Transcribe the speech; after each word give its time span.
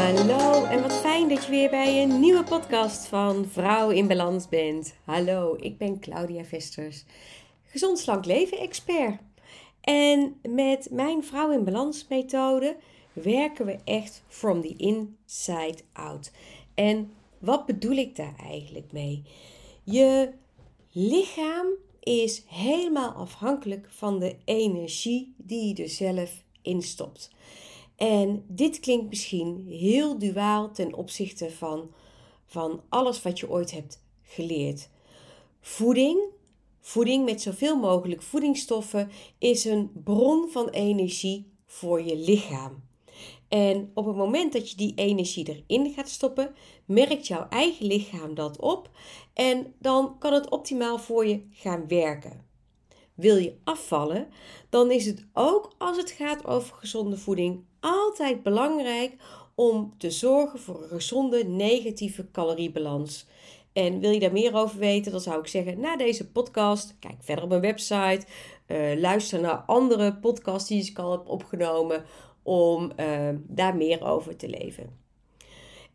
Hallo 0.00 0.64
en 0.64 0.82
wat 0.82 0.92
fijn 0.92 1.28
dat 1.28 1.44
je 1.44 1.50
weer 1.50 1.70
bij 1.70 2.02
een 2.02 2.20
nieuwe 2.20 2.42
podcast 2.42 3.06
van 3.06 3.46
Vrouw 3.46 3.90
in 3.90 4.06
Balans 4.06 4.48
bent. 4.48 4.94
Hallo, 5.04 5.56
ik 5.60 5.78
ben 5.78 6.00
Claudia 6.00 6.44
Vesters, 6.44 7.04
gezond 7.64 7.98
slank 7.98 8.24
leven 8.24 8.58
expert. 8.58 9.20
En 9.80 10.40
met 10.42 10.88
mijn 10.90 11.24
Vrouw 11.24 11.50
in 11.50 11.64
Balans 11.64 12.06
methode 12.08 12.76
werken 13.12 13.66
we 13.66 13.78
echt 13.84 14.22
from 14.28 14.60
the 14.60 14.74
inside 14.76 15.78
out. 15.92 16.32
En 16.74 17.12
wat 17.38 17.66
bedoel 17.66 17.96
ik 17.96 18.16
daar 18.16 18.34
eigenlijk 18.46 18.92
mee? 18.92 19.22
Je 19.82 20.32
lichaam 20.92 21.66
is 22.00 22.42
helemaal 22.46 23.10
afhankelijk 23.12 23.86
van 23.90 24.18
de 24.18 24.36
energie 24.44 25.34
die 25.36 25.76
je 25.76 25.82
er 25.82 25.88
zelf 25.88 26.42
instopt. 26.62 27.30
En 28.00 28.44
dit 28.48 28.80
klinkt 28.80 29.08
misschien 29.08 29.66
heel 29.68 30.18
duaal 30.18 30.70
ten 30.72 30.94
opzichte 30.94 31.50
van, 31.50 31.90
van 32.46 32.82
alles 32.88 33.22
wat 33.22 33.38
je 33.38 33.50
ooit 33.50 33.70
hebt 33.70 34.02
geleerd. 34.22 34.88
Voeding, 35.60 36.20
voeding 36.80 37.24
met 37.24 37.42
zoveel 37.42 37.76
mogelijk 37.76 38.22
voedingsstoffen, 38.22 39.10
is 39.38 39.64
een 39.64 39.90
bron 40.04 40.48
van 40.50 40.68
energie 40.68 41.52
voor 41.66 42.02
je 42.02 42.16
lichaam. 42.16 42.82
En 43.48 43.90
op 43.94 44.06
het 44.06 44.16
moment 44.16 44.52
dat 44.52 44.70
je 44.70 44.76
die 44.76 44.92
energie 44.94 45.64
erin 45.66 45.92
gaat 45.92 46.08
stoppen, 46.08 46.54
merkt 46.84 47.26
jouw 47.26 47.46
eigen 47.48 47.86
lichaam 47.86 48.34
dat 48.34 48.58
op 48.58 48.90
en 49.34 49.74
dan 49.78 50.18
kan 50.18 50.32
het 50.32 50.50
optimaal 50.50 50.98
voor 50.98 51.26
je 51.26 51.42
gaan 51.50 51.88
werken. 51.88 52.44
Wil 53.14 53.36
je 53.36 53.56
afvallen, 53.64 54.28
dan 54.68 54.90
is 54.90 55.06
het 55.06 55.26
ook 55.32 55.74
als 55.78 55.96
het 55.96 56.10
gaat 56.10 56.46
over 56.46 56.76
gezonde 56.76 57.16
voeding 57.16 57.68
altijd 57.80 58.42
belangrijk 58.42 59.16
om 59.54 59.94
te 59.98 60.10
zorgen 60.10 60.58
voor 60.58 60.82
een 60.82 60.88
gezonde 60.88 61.44
negatieve 61.44 62.30
caloriebalans. 62.32 63.26
En 63.72 64.00
wil 64.00 64.10
je 64.10 64.20
daar 64.20 64.32
meer 64.32 64.54
over 64.54 64.78
weten, 64.78 65.12
dan 65.12 65.20
zou 65.20 65.40
ik 65.40 65.46
zeggen 65.46 65.80
na 65.80 65.96
deze 65.96 66.30
podcast, 66.30 66.96
kijk 66.98 67.16
verder 67.20 67.44
op 67.44 67.50
mijn 67.50 67.62
website, 67.62 68.26
uh, 68.66 69.00
luister 69.00 69.40
naar 69.40 69.56
andere 69.56 70.14
podcasts 70.14 70.68
die 70.68 70.84
ik 70.90 70.98
al 70.98 71.12
heb 71.12 71.28
opgenomen 71.28 72.04
om 72.42 72.92
uh, 73.00 73.28
daar 73.46 73.76
meer 73.76 74.04
over 74.04 74.36
te 74.36 74.48
leven. 74.48 74.98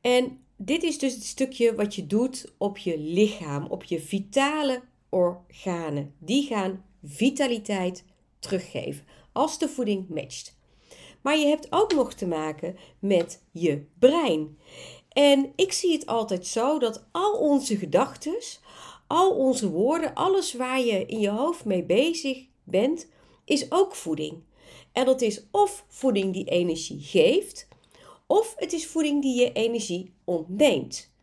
En 0.01 0.39
dit 0.57 0.83
is 0.83 0.99
dus 0.99 1.13
het 1.13 1.23
stukje 1.23 1.75
wat 1.75 1.95
je 1.95 2.07
doet 2.07 2.53
op 2.57 2.77
je 2.77 2.97
lichaam, 2.99 3.65
op 3.65 3.83
je 3.83 3.99
vitale 3.99 4.81
organen. 5.09 6.13
Die 6.19 6.47
gaan 6.47 6.83
vitaliteit 7.03 8.03
teruggeven 8.39 9.05
als 9.31 9.59
de 9.59 9.69
voeding 9.69 10.09
matcht. 10.09 10.57
Maar 11.25 11.37
je 11.37 11.45
hebt 11.45 11.67
ook 11.69 11.93
nog 11.93 12.13
te 12.13 12.27
maken 12.27 12.77
met 12.99 13.43
je 13.51 13.85
brein. 13.99 14.57
En 15.09 15.53
ik 15.55 15.73
zie 15.73 15.91
het 15.91 16.05
altijd 16.05 16.47
zo 16.47 16.79
dat 16.79 17.05
al 17.11 17.33
onze 17.33 17.77
gedachten, 17.77 18.37
al 19.07 19.31
onze 19.31 19.69
woorden, 19.69 20.13
alles 20.13 20.53
waar 20.53 20.79
je 20.79 21.05
in 21.05 21.19
je 21.19 21.29
hoofd 21.29 21.65
mee 21.65 21.83
bezig 21.83 22.45
bent, 22.63 23.07
is 23.45 23.71
ook 23.71 23.95
voeding. 23.95 24.43
En 24.91 25.05
dat 25.05 25.21
is 25.21 25.45
of 25.51 25.85
voeding 25.87 26.33
die 26.33 26.45
energie 26.45 27.01
geeft, 27.01 27.67
of 28.27 28.53
het 28.57 28.73
is 28.73 28.87
voeding 28.87 29.21
die 29.21 29.41
je 29.41 29.51
energie 29.51 30.13
ontneemt. 30.23 31.13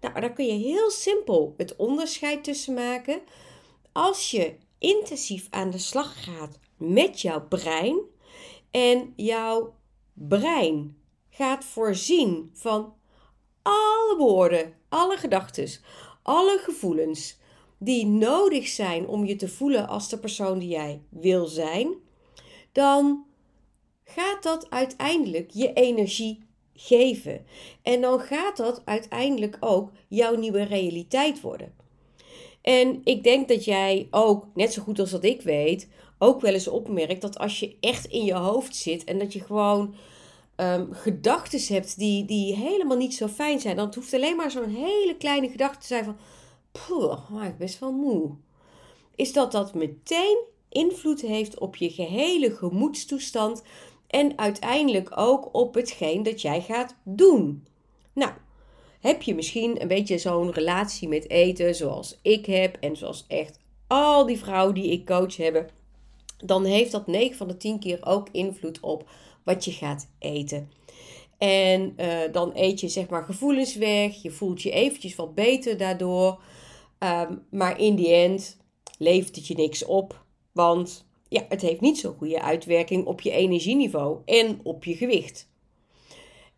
Nou, 0.00 0.20
daar 0.20 0.32
kun 0.32 0.46
je 0.46 0.66
heel 0.66 0.90
simpel 0.90 1.54
het 1.56 1.76
onderscheid 1.76 2.44
tussen 2.44 2.74
maken. 2.74 3.20
Als 3.92 4.30
je 4.30 4.54
intensief 4.78 5.46
aan 5.50 5.70
de 5.70 5.78
slag 5.78 6.24
gaat 6.24 6.58
met 6.76 7.20
jouw 7.20 7.46
brein 7.48 8.14
en 8.76 9.12
jouw 9.16 9.74
brein 10.12 10.96
gaat 11.30 11.64
voorzien 11.64 12.50
van 12.52 12.94
alle 13.62 14.14
woorden, 14.18 14.74
alle 14.88 15.16
gedachten, 15.16 15.68
alle 16.22 16.58
gevoelens 16.58 17.38
die 17.78 18.06
nodig 18.06 18.66
zijn 18.66 19.06
om 19.06 19.24
je 19.24 19.36
te 19.36 19.48
voelen 19.48 19.88
als 19.88 20.08
de 20.08 20.18
persoon 20.18 20.58
die 20.58 20.68
jij 20.68 21.02
wil 21.08 21.46
zijn, 21.46 21.94
dan 22.72 23.24
gaat 24.04 24.42
dat 24.42 24.70
uiteindelijk 24.70 25.50
je 25.50 25.72
energie 25.72 26.44
geven. 26.74 27.46
En 27.82 28.00
dan 28.00 28.20
gaat 28.20 28.56
dat 28.56 28.82
uiteindelijk 28.84 29.56
ook 29.60 29.90
jouw 30.08 30.36
nieuwe 30.36 30.62
realiteit 30.62 31.40
worden. 31.40 31.74
En 32.62 33.00
ik 33.04 33.22
denk 33.22 33.48
dat 33.48 33.64
jij 33.64 34.08
ook, 34.10 34.46
net 34.54 34.72
zo 34.72 34.82
goed 34.82 34.98
als 34.98 35.10
dat 35.10 35.24
ik 35.24 35.42
weet, 35.42 35.88
ook 36.18 36.40
wel 36.40 36.52
eens 36.52 36.68
opmerkt 36.68 37.20
dat 37.20 37.38
als 37.38 37.60
je 37.60 37.76
echt 37.80 38.06
in 38.06 38.24
je 38.24 38.34
hoofd 38.34 38.76
zit 38.76 39.04
en 39.04 39.18
dat 39.18 39.32
je 39.32 39.40
gewoon 39.40 39.94
um, 40.56 40.88
gedachten 40.92 41.74
hebt 41.74 41.98
die, 41.98 42.24
die 42.24 42.54
helemaal 42.54 42.96
niet 42.96 43.14
zo 43.14 43.26
fijn 43.26 43.60
zijn, 43.60 43.76
dan 43.76 43.92
hoeft 43.94 44.14
alleen 44.14 44.36
maar 44.36 44.50
zo'n 44.50 44.74
hele 44.74 45.16
kleine 45.18 45.48
gedachte 45.48 45.78
te 45.78 45.86
zijn 45.86 46.04
van, 46.04 46.16
poeh, 46.72 47.18
ik 47.30 47.38
ben 47.38 47.56
best 47.58 47.78
wel 47.78 47.92
moe. 47.92 48.30
Is 49.14 49.32
dat 49.32 49.52
dat 49.52 49.74
meteen 49.74 50.38
invloed 50.68 51.20
heeft 51.20 51.58
op 51.58 51.76
je 51.76 51.90
gehele 51.90 52.50
gemoedstoestand 52.50 53.62
en 54.06 54.38
uiteindelijk 54.38 55.10
ook 55.14 55.48
op 55.54 55.74
hetgeen 55.74 56.22
dat 56.22 56.42
jij 56.42 56.60
gaat 56.60 56.96
doen. 57.04 57.66
Nou, 58.12 58.32
heb 59.00 59.22
je 59.22 59.34
misschien 59.34 59.80
een 59.80 59.88
beetje 59.88 60.18
zo'n 60.18 60.52
relatie 60.52 61.08
met 61.08 61.30
eten 61.30 61.74
zoals 61.74 62.18
ik 62.22 62.46
heb 62.46 62.76
en 62.80 62.96
zoals 62.96 63.24
echt 63.28 63.58
al 63.86 64.26
die 64.26 64.38
vrouwen 64.38 64.74
die 64.74 64.90
ik 64.90 65.06
coach 65.06 65.36
hebben, 65.36 65.68
dan 66.36 66.64
heeft 66.64 66.92
dat 66.92 67.06
9 67.06 67.36
van 67.36 67.48
de 67.48 67.56
10 67.56 67.78
keer 67.78 68.06
ook 68.06 68.28
invloed 68.32 68.80
op 68.80 69.08
wat 69.44 69.64
je 69.64 69.72
gaat 69.72 70.08
eten. 70.18 70.70
En 71.38 71.94
uh, 72.00 72.32
dan 72.32 72.50
eet 72.54 72.80
je 72.80 72.88
zeg 72.88 73.08
maar 73.08 73.22
gevoelens 73.22 73.76
weg, 73.76 74.22
je 74.22 74.30
voelt 74.30 74.62
je 74.62 74.70
eventjes 74.70 75.16
wat 75.16 75.34
beter 75.34 75.76
daardoor, 75.76 76.42
um, 76.98 77.42
maar 77.50 77.80
in 77.80 77.94
die 77.94 78.12
end 78.12 78.56
levert 78.98 79.36
het 79.36 79.46
je 79.46 79.54
niks 79.54 79.84
op, 79.84 80.24
want 80.52 81.06
ja, 81.28 81.44
het 81.48 81.60
heeft 81.60 81.80
niet 81.80 81.98
zo'n 81.98 82.16
goede 82.18 82.42
uitwerking 82.42 83.06
op 83.06 83.20
je 83.20 83.30
energieniveau 83.30 84.18
en 84.24 84.60
op 84.62 84.84
je 84.84 84.94
gewicht. 84.94 85.48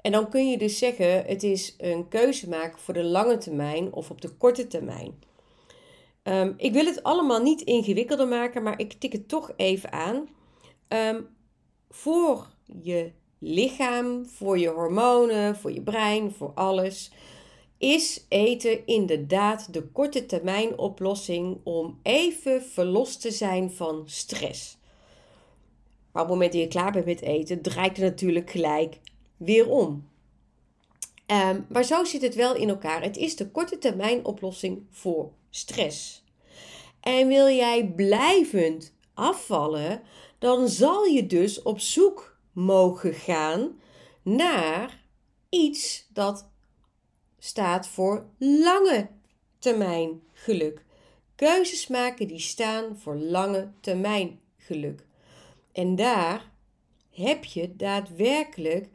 En 0.01 0.13
dan 0.13 0.29
kun 0.29 0.51
je 0.51 0.59
dus 0.59 0.79
zeggen, 0.79 1.25
het 1.25 1.43
is 1.43 1.75
een 1.79 2.09
keuze 2.09 2.49
maken 2.49 2.79
voor 2.79 2.95
de 2.95 3.05
lange 3.05 3.39
termijn 3.39 3.93
of 3.93 4.11
op 4.11 4.21
de 4.21 4.29
korte 4.29 4.67
termijn. 4.67 5.19
Um, 6.29 6.55
ik 6.57 6.73
wil 6.73 6.85
het 6.85 7.03
allemaal 7.03 7.43
niet 7.43 7.61
ingewikkelder 7.61 8.29
maken, 8.29 8.63
maar 8.63 8.81
ik 8.81 8.93
tik 8.93 9.13
het 9.13 9.29
toch 9.29 9.53
even 9.57 9.93
aan. 9.93 10.29
Um, 10.89 11.29
voor 11.91 12.47
je 12.83 13.11
lichaam, 13.39 14.27
voor 14.27 14.59
je 14.59 14.69
hormonen, 14.69 15.57
voor 15.57 15.73
je 15.73 15.83
brein, 15.83 16.33
voor 16.33 16.53
alles, 16.55 17.11
is 17.79 18.25
eten 18.29 18.87
inderdaad 18.87 19.73
de 19.73 19.83
korte 19.83 20.27
termijn 20.27 20.79
oplossing 20.79 21.59
om 21.65 21.99
even 22.03 22.63
verlost 22.63 23.21
te 23.21 23.31
zijn 23.31 23.71
van 23.71 24.03
stress. 24.07 24.79
Op 26.13 26.25
het 26.25 26.29
moment 26.29 26.53
dat 26.53 26.61
je 26.61 26.69
klaar 26.69 26.93
bent 26.93 27.05
met 27.05 27.21
eten, 27.21 27.63
draait 27.63 27.97
het 27.97 28.07
natuurlijk 28.07 28.51
gelijk 28.51 28.99
weer 29.37 29.69
om. 29.69 30.09
Um, 31.27 31.67
maar 31.69 31.85
zo 31.85 32.05
zit 32.05 32.23
het 32.23 32.35
wel 32.35 32.55
in 32.55 32.69
elkaar. 32.69 33.03
Het 33.03 33.17
is 33.17 33.37
de 33.37 33.51
korte 33.51 33.79
termijn 33.79 34.25
oplossing 34.25 34.87
voor 34.91 35.31
stress. 35.51 36.25
En 37.01 37.29
wil 37.29 37.49
jij 37.49 37.93
blijvend 37.97 38.93
afvallen, 39.15 40.03
dan 40.39 40.69
zal 40.69 41.05
je 41.05 41.27
dus 41.27 41.63
op 41.63 41.81
zoek 41.81 42.37
mogen 42.53 43.15
gaan 43.15 43.81
naar 44.23 45.05
iets 45.49 46.07
dat 46.13 46.49
staat 47.39 47.89
voor 47.89 48.27
lange 48.39 49.09
termijn 49.59 50.23
geluk. 50.33 50.85
Keuzes 51.35 51.87
maken 51.87 52.29
die 52.29 52.39
staan 52.39 52.99
voor 52.99 53.17
lange 53.17 53.71
termijn 53.81 54.41
geluk. 54.57 55.07
En 55.73 55.97
daar 55.97 56.51
heb 57.11 57.45
je 57.45 57.77
daadwerkelijk 57.77 58.89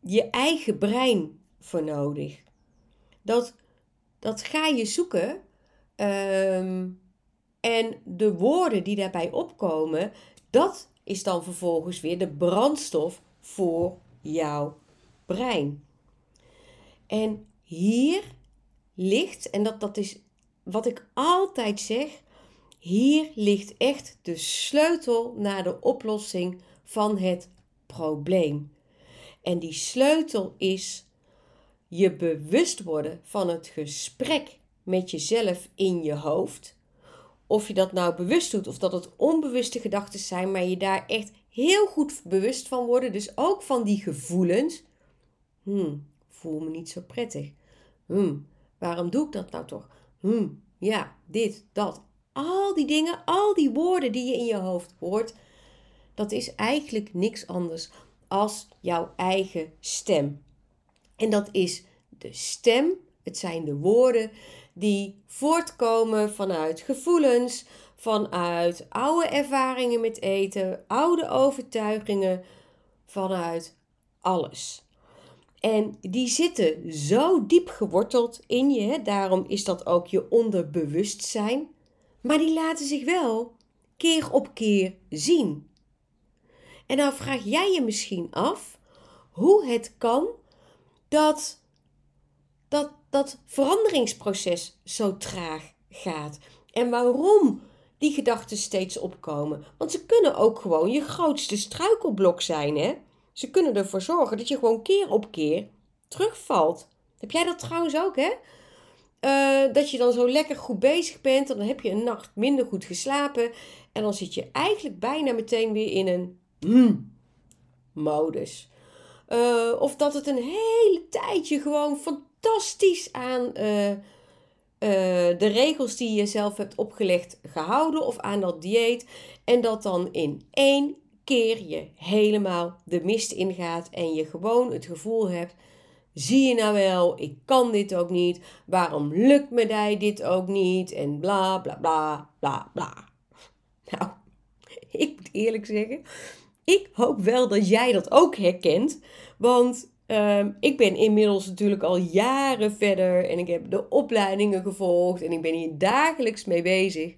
je 0.00 0.30
eigen 0.30 0.78
brein 0.78 1.40
voor 1.60 1.84
nodig. 1.84 2.42
Dat, 3.22 3.54
dat 4.18 4.42
ga 4.42 4.66
je 4.66 4.84
zoeken. 4.84 5.42
Ehm, 5.98 6.88
en 7.60 8.00
de 8.04 8.34
woorden 8.34 8.84
die 8.84 8.96
daarbij 8.96 9.30
opkomen, 9.30 10.12
dat 10.50 10.90
is 11.04 11.22
dan 11.22 11.44
vervolgens 11.44 12.00
weer 12.00 12.18
de 12.18 12.28
brandstof 12.28 13.22
voor 13.40 13.98
jouw 14.20 14.78
brein. 15.26 15.84
En 17.06 17.46
hier 17.62 18.22
ligt, 18.94 19.50
en 19.50 19.62
dat, 19.62 19.80
dat 19.80 19.96
is 19.96 20.18
wat 20.62 20.86
ik 20.86 21.06
altijd 21.14 21.80
zeg, 21.80 22.22
hier 22.78 23.30
ligt 23.34 23.76
echt 23.76 24.18
de 24.22 24.36
sleutel 24.36 25.34
naar 25.36 25.62
de 25.62 25.80
oplossing 25.80 26.60
van 26.84 27.18
het 27.18 27.50
probleem. 27.86 28.72
En 29.42 29.58
die 29.58 29.72
sleutel 29.72 30.54
is 30.56 31.06
je 31.88 32.12
bewust 32.12 32.82
worden 32.82 33.20
van 33.22 33.48
het 33.48 33.66
gesprek 33.66 34.57
met 34.88 35.10
jezelf 35.10 35.68
in 35.74 36.02
je 36.02 36.14
hoofd. 36.14 36.76
Of 37.46 37.68
je 37.68 37.74
dat 37.74 37.92
nou 37.92 38.14
bewust 38.14 38.50
doet 38.50 38.66
of 38.66 38.78
dat 38.78 38.92
het 38.92 39.16
onbewuste 39.16 39.80
gedachten 39.80 40.18
zijn, 40.18 40.50
maar 40.50 40.64
je 40.64 40.76
daar 40.76 41.06
echt 41.06 41.30
heel 41.48 41.86
goed 41.86 42.20
bewust 42.24 42.68
van 42.68 42.86
worden. 42.86 43.12
Dus 43.12 43.36
ook 43.36 43.62
van 43.62 43.84
die 43.84 44.02
gevoelens. 44.02 44.82
Hmm, 45.62 46.06
voel 46.28 46.60
me 46.60 46.70
niet 46.70 46.88
zo 46.88 47.00
prettig. 47.00 47.50
Hmm, 48.06 48.46
waarom 48.78 49.10
doe 49.10 49.26
ik 49.26 49.32
dat 49.32 49.50
nou 49.50 49.66
toch? 49.66 49.88
Hmm, 50.20 50.62
ja, 50.78 51.16
dit, 51.26 51.64
dat. 51.72 52.02
Al 52.32 52.74
die 52.74 52.86
dingen, 52.86 53.22
al 53.24 53.54
die 53.54 53.70
woorden 53.70 54.12
die 54.12 54.26
je 54.26 54.36
in 54.36 54.44
je 54.44 54.56
hoofd 54.56 54.94
hoort, 54.98 55.34
dat 56.14 56.32
is 56.32 56.54
eigenlijk 56.54 57.14
niks 57.14 57.46
anders 57.46 57.90
als 58.28 58.68
jouw 58.80 59.12
eigen 59.16 59.72
stem. 59.80 60.42
En 61.16 61.30
dat 61.30 61.48
is 61.52 61.84
de 62.08 62.32
stem, 62.32 62.92
het 63.22 63.38
zijn 63.38 63.64
de 63.64 63.74
woorden 63.74 64.30
die 64.78 65.22
voortkomen 65.26 66.34
vanuit 66.34 66.80
gevoelens, 66.80 67.64
vanuit 67.96 68.86
oude 68.88 69.26
ervaringen 69.26 70.00
met 70.00 70.20
eten, 70.20 70.84
oude 70.86 71.28
overtuigingen, 71.28 72.44
vanuit 73.06 73.76
alles. 74.20 74.86
En 75.60 75.96
die 76.00 76.28
zitten 76.28 76.92
zo 76.92 77.46
diep 77.46 77.68
geworteld 77.68 78.40
in 78.46 78.70
je, 78.70 79.02
daarom 79.02 79.44
is 79.48 79.64
dat 79.64 79.86
ook 79.86 80.06
je 80.06 80.30
onderbewustzijn, 80.30 81.68
maar 82.20 82.38
die 82.38 82.52
laten 82.52 82.86
zich 82.86 83.04
wel 83.04 83.52
keer 83.96 84.32
op 84.32 84.54
keer 84.54 84.94
zien. 85.08 85.70
En 86.86 86.96
dan 86.96 87.12
vraag 87.12 87.44
jij 87.44 87.72
je 87.72 87.82
misschien 87.82 88.28
af 88.30 88.78
hoe 89.30 89.66
het 89.66 89.94
kan 89.98 90.26
dat 91.08 91.60
dat, 92.68 92.90
dat 93.10 93.38
veranderingsproces 93.46 94.78
zo 94.84 95.16
traag 95.16 95.72
gaat. 95.90 96.38
En 96.72 96.90
waarom 96.90 97.62
die 97.98 98.12
gedachten 98.12 98.56
steeds 98.56 98.98
opkomen. 98.98 99.64
Want 99.78 99.90
ze 99.90 100.06
kunnen 100.06 100.36
ook 100.36 100.58
gewoon 100.58 100.90
je 100.90 101.00
grootste 101.00 101.56
struikelblok 101.56 102.40
zijn, 102.40 102.76
hè? 102.76 102.94
Ze 103.32 103.50
kunnen 103.50 103.74
ervoor 103.74 104.02
zorgen 104.02 104.36
dat 104.36 104.48
je 104.48 104.58
gewoon 104.58 104.82
keer 104.82 105.10
op 105.10 105.30
keer 105.30 105.68
terugvalt. 106.08 106.88
Heb 107.18 107.30
jij 107.30 107.44
dat 107.44 107.58
trouwens 107.58 107.96
ook, 107.96 108.16
hè? 108.16 108.30
Uh, 109.20 109.74
dat 109.74 109.90
je 109.90 109.98
dan 109.98 110.12
zo 110.12 110.28
lekker 110.28 110.56
goed 110.56 110.78
bezig 110.78 111.20
bent. 111.20 111.50
En 111.50 111.58
dan 111.58 111.66
heb 111.66 111.80
je 111.80 111.90
een 111.90 112.04
nacht 112.04 112.30
minder 112.34 112.66
goed 112.66 112.84
geslapen. 112.84 113.50
En 113.92 114.02
dan 114.02 114.14
zit 114.14 114.34
je 114.34 114.48
eigenlijk 114.52 114.98
bijna 114.98 115.32
meteen 115.32 115.72
weer 115.72 115.90
in 115.90 116.08
een 116.08 116.40
mm, 116.60 117.18
modus. 117.92 118.70
Uh, 119.28 119.80
of 119.80 119.96
dat 119.96 120.14
het 120.14 120.26
een 120.26 120.42
hele 120.42 121.06
tijdje 121.10 121.60
gewoon 121.60 121.96
fantastisch 121.96 122.26
aan 123.12 123.46
uh, 123.46 123.96
de 125.38 125.46
regels 125.46 125.96
die 125.96 126.12
je 126.12 126.26
zelf 126.26 126.56
hebt 126.56 126.74
opgelegd 126.74 127.40
gehouden. 127.42 128.06
Of 128.06 128.18
aan 128.18 128.40
dat 128.40 128.62
dieet. 128.62 129.06
En 129.44 129.60
dat 129.60 129.82
dan 129.82 130.08
in 130.12 130.42
één 130.50 130.96
keer 131.24 131.62
je 131.68 131.88
helemaal 131.94 132.76
de 132.84 133.00
mist 133.04 133.32
ingaat. 133.32 133.88
En 133.90 134.14
je 134.14 134.24
gewoon 134.24 134.72
het 134.72 134.86
gevoel 134.86 135.30
hebt 135.30 135.54
Zie 136.18 136.48
je 136.48 136.54
nou 136.54 136.74
wel, 136.74 137.20
ik 137.20 137.38
kan 137.44 137.72
dit 137.72 137.94
ook 137.94 138.10
niet. 138.10 138.40
Waarom 138.66 139.14
lukt 139.14 139.50
me 139.50 139.66
mij 139.66 139.96
dit 139.96 140.22
ook 140.22 140.46
niet? 140.46 140.92
En 140.92 141.18
bla 141.18 141.58
bla 141.58 141.74
bla 141.74 142.30
bla 142.38 142.70
bla. 142.72 143.08
Nou, 143.84 144.10
ik 145.04 145.16
moet 145.16 145.28
eerlijk 145.32 145.66
zeggen, 145.66 146.02
ik 146.64 146.88
hoop 146.92 147.20
wel 147.20 147.48
dat 147.48 147.68
jij 147.68 147.92
dat 147.92 148.10
ook 148.10 148.36
herkent. 148.36 149.00
Want 149.36 149.90
ehm, 150.08 150.50
ik 150.60 150.76
ben 150.76 150.96
inmiddels 150.96 151.46
natuurlijk 151.46 151.82
al 151.82 151.96
jaren 151.96 152.72
verder 152.72 153.28
en 153.28 153.38
ik 153.38 153.46
heb 153.46 153.70
de 153.70 153.88
opleidingen 153.88 154.62
gevolgd 154.62 155.22
en 155.22 155.32
ik 155.32 155.42
ben 155.42 155.54
hier 155.54 155.78
dagelijks 155.78 156.44
mee 156.44 156.62
bezig. 156.62 157.14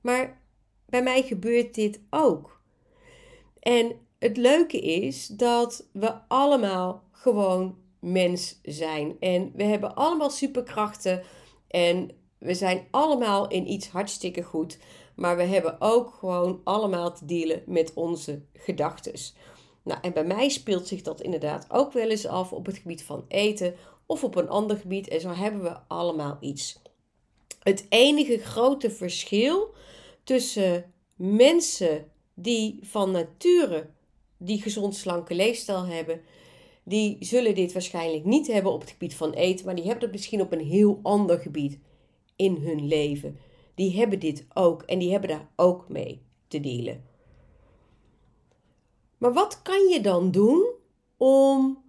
Maar 0.00 0.40
bij 0.86 1.02
mij 1.02 1.22
gebeurt 1.22 1.74
dit 1.74 2.00
ook. 2.10 2.60
En 3.60 3.92
het 4.18 4.36
leuke 4.36 4.80
is 4.80 5.26
dat 5.26 5.88
we 5.92 6.12
allemaal 6.28 7.02
gewoon 7.10 7.76
mens 8.00 8.58
zijn. 8.62 9.16
En 9.20 9.52
we 9.54 9.62
hebben 9.62 9.94
allemaal 9.94 10.30
superkrachten 10.30 11.22
en 11.68 12.10
we 12.38 12.54
zijn 12.54 12.86
allemaal 12.90 13.48
in 13.48 13.70
iets 13.70 13.88
hartstikke 13.88 14.42
goed. 14.42 14.78
Maar 15.14 15.36
we 15.36 15.42
hebben 15.42 15.76
ook 15.80 16.14
gewoon 16.14 16.60
allemaal 16.64 17.12
te 17.12 17.24
dealen 17.24 17.62
met 17.66 17.94
onze 17.94 18.42
gedachten. 18.52 19.12
Nou, 19.88 20.00
en 20.02 20.12
bij 20.12 20.24
mij 20.24 20.48
speelt 20.48 20.86
zich 20.86 21.02
dat 21.02 21.20
inderdaad 21.20 21.66
ook 21.68 21.92
wel 21.92 22.10
eens 22.10 22.26
af 22.26 22.52
op 22.52 22.66
het 22.66 22.78
gebied 22.78 23.02
van 23.02 23.24
eten 23.28 23.74
of 24.06 24.24
op 24.24 24.36
een 24.36 24.48
ander 24.48 24.76
gebied. 24.76 25.08
En 25.08 25.20
zo 25.20 25.28
hebben 25.28 25.62
we 25.62 25.76
allemaal 25.86 26.36
iets. 26.40 26.82
Het 27.62 27.86
enige 27.88 28.38
grote 28.38 28.90
verschil 28.90 29.74
tussen 30.24 30.92
mensen 31.16 32.10
die 32.34 32.78
van 32.82 33.10
nature 33.10 33.86
die 34.36 34.62
gezond 34.62 34.96
slanke 34.96 35.34
leefstijl 35.34 35.86
hebben 35.86 36.20
die 36.82 37.16
zullen 37.20 37.54
dit 37.54 37.72
waarschijnlijk 37.72 38.24
niet 38.24 38.46
hebben 38.46 38.72
op 38.72 38.80
het 38.80 38.90
gebied 38.90 39.14
van 39.14 39.32
eten, 39.32 39.64
maar 39.66 39.74
die 39.74 39.84
hebben 39.84 40.02
het 40.02 40.12
misschien 40.12 40.40
op 40.40 40.52
een 40.52 40.66
heel 40.66 41.00
ander 41.02 41.38
gebied 41.38 41.78
in 42.36 42.56
hun 42.56 42.86
leven. 42.86 43.38
Die 43.74 43.96
hebben 43.96 44.20
dit 44.20 44.46
ook 44.54 44.82
en 44.82 44.98
die 44.98 45.10
hebben 45.10 45.28
daar 45.28 45.48
ook 45.56 45.88
mee 45.88 46.20
te 46.48 46.60
delen. 46.60 47.04
Maar 49.18 49.32
wat 49.32 49.62
kan 49.62 49.88
je 49.88 50.00
dan 50.00 50.30
doen 50.30 50.66
om 51.16 51.82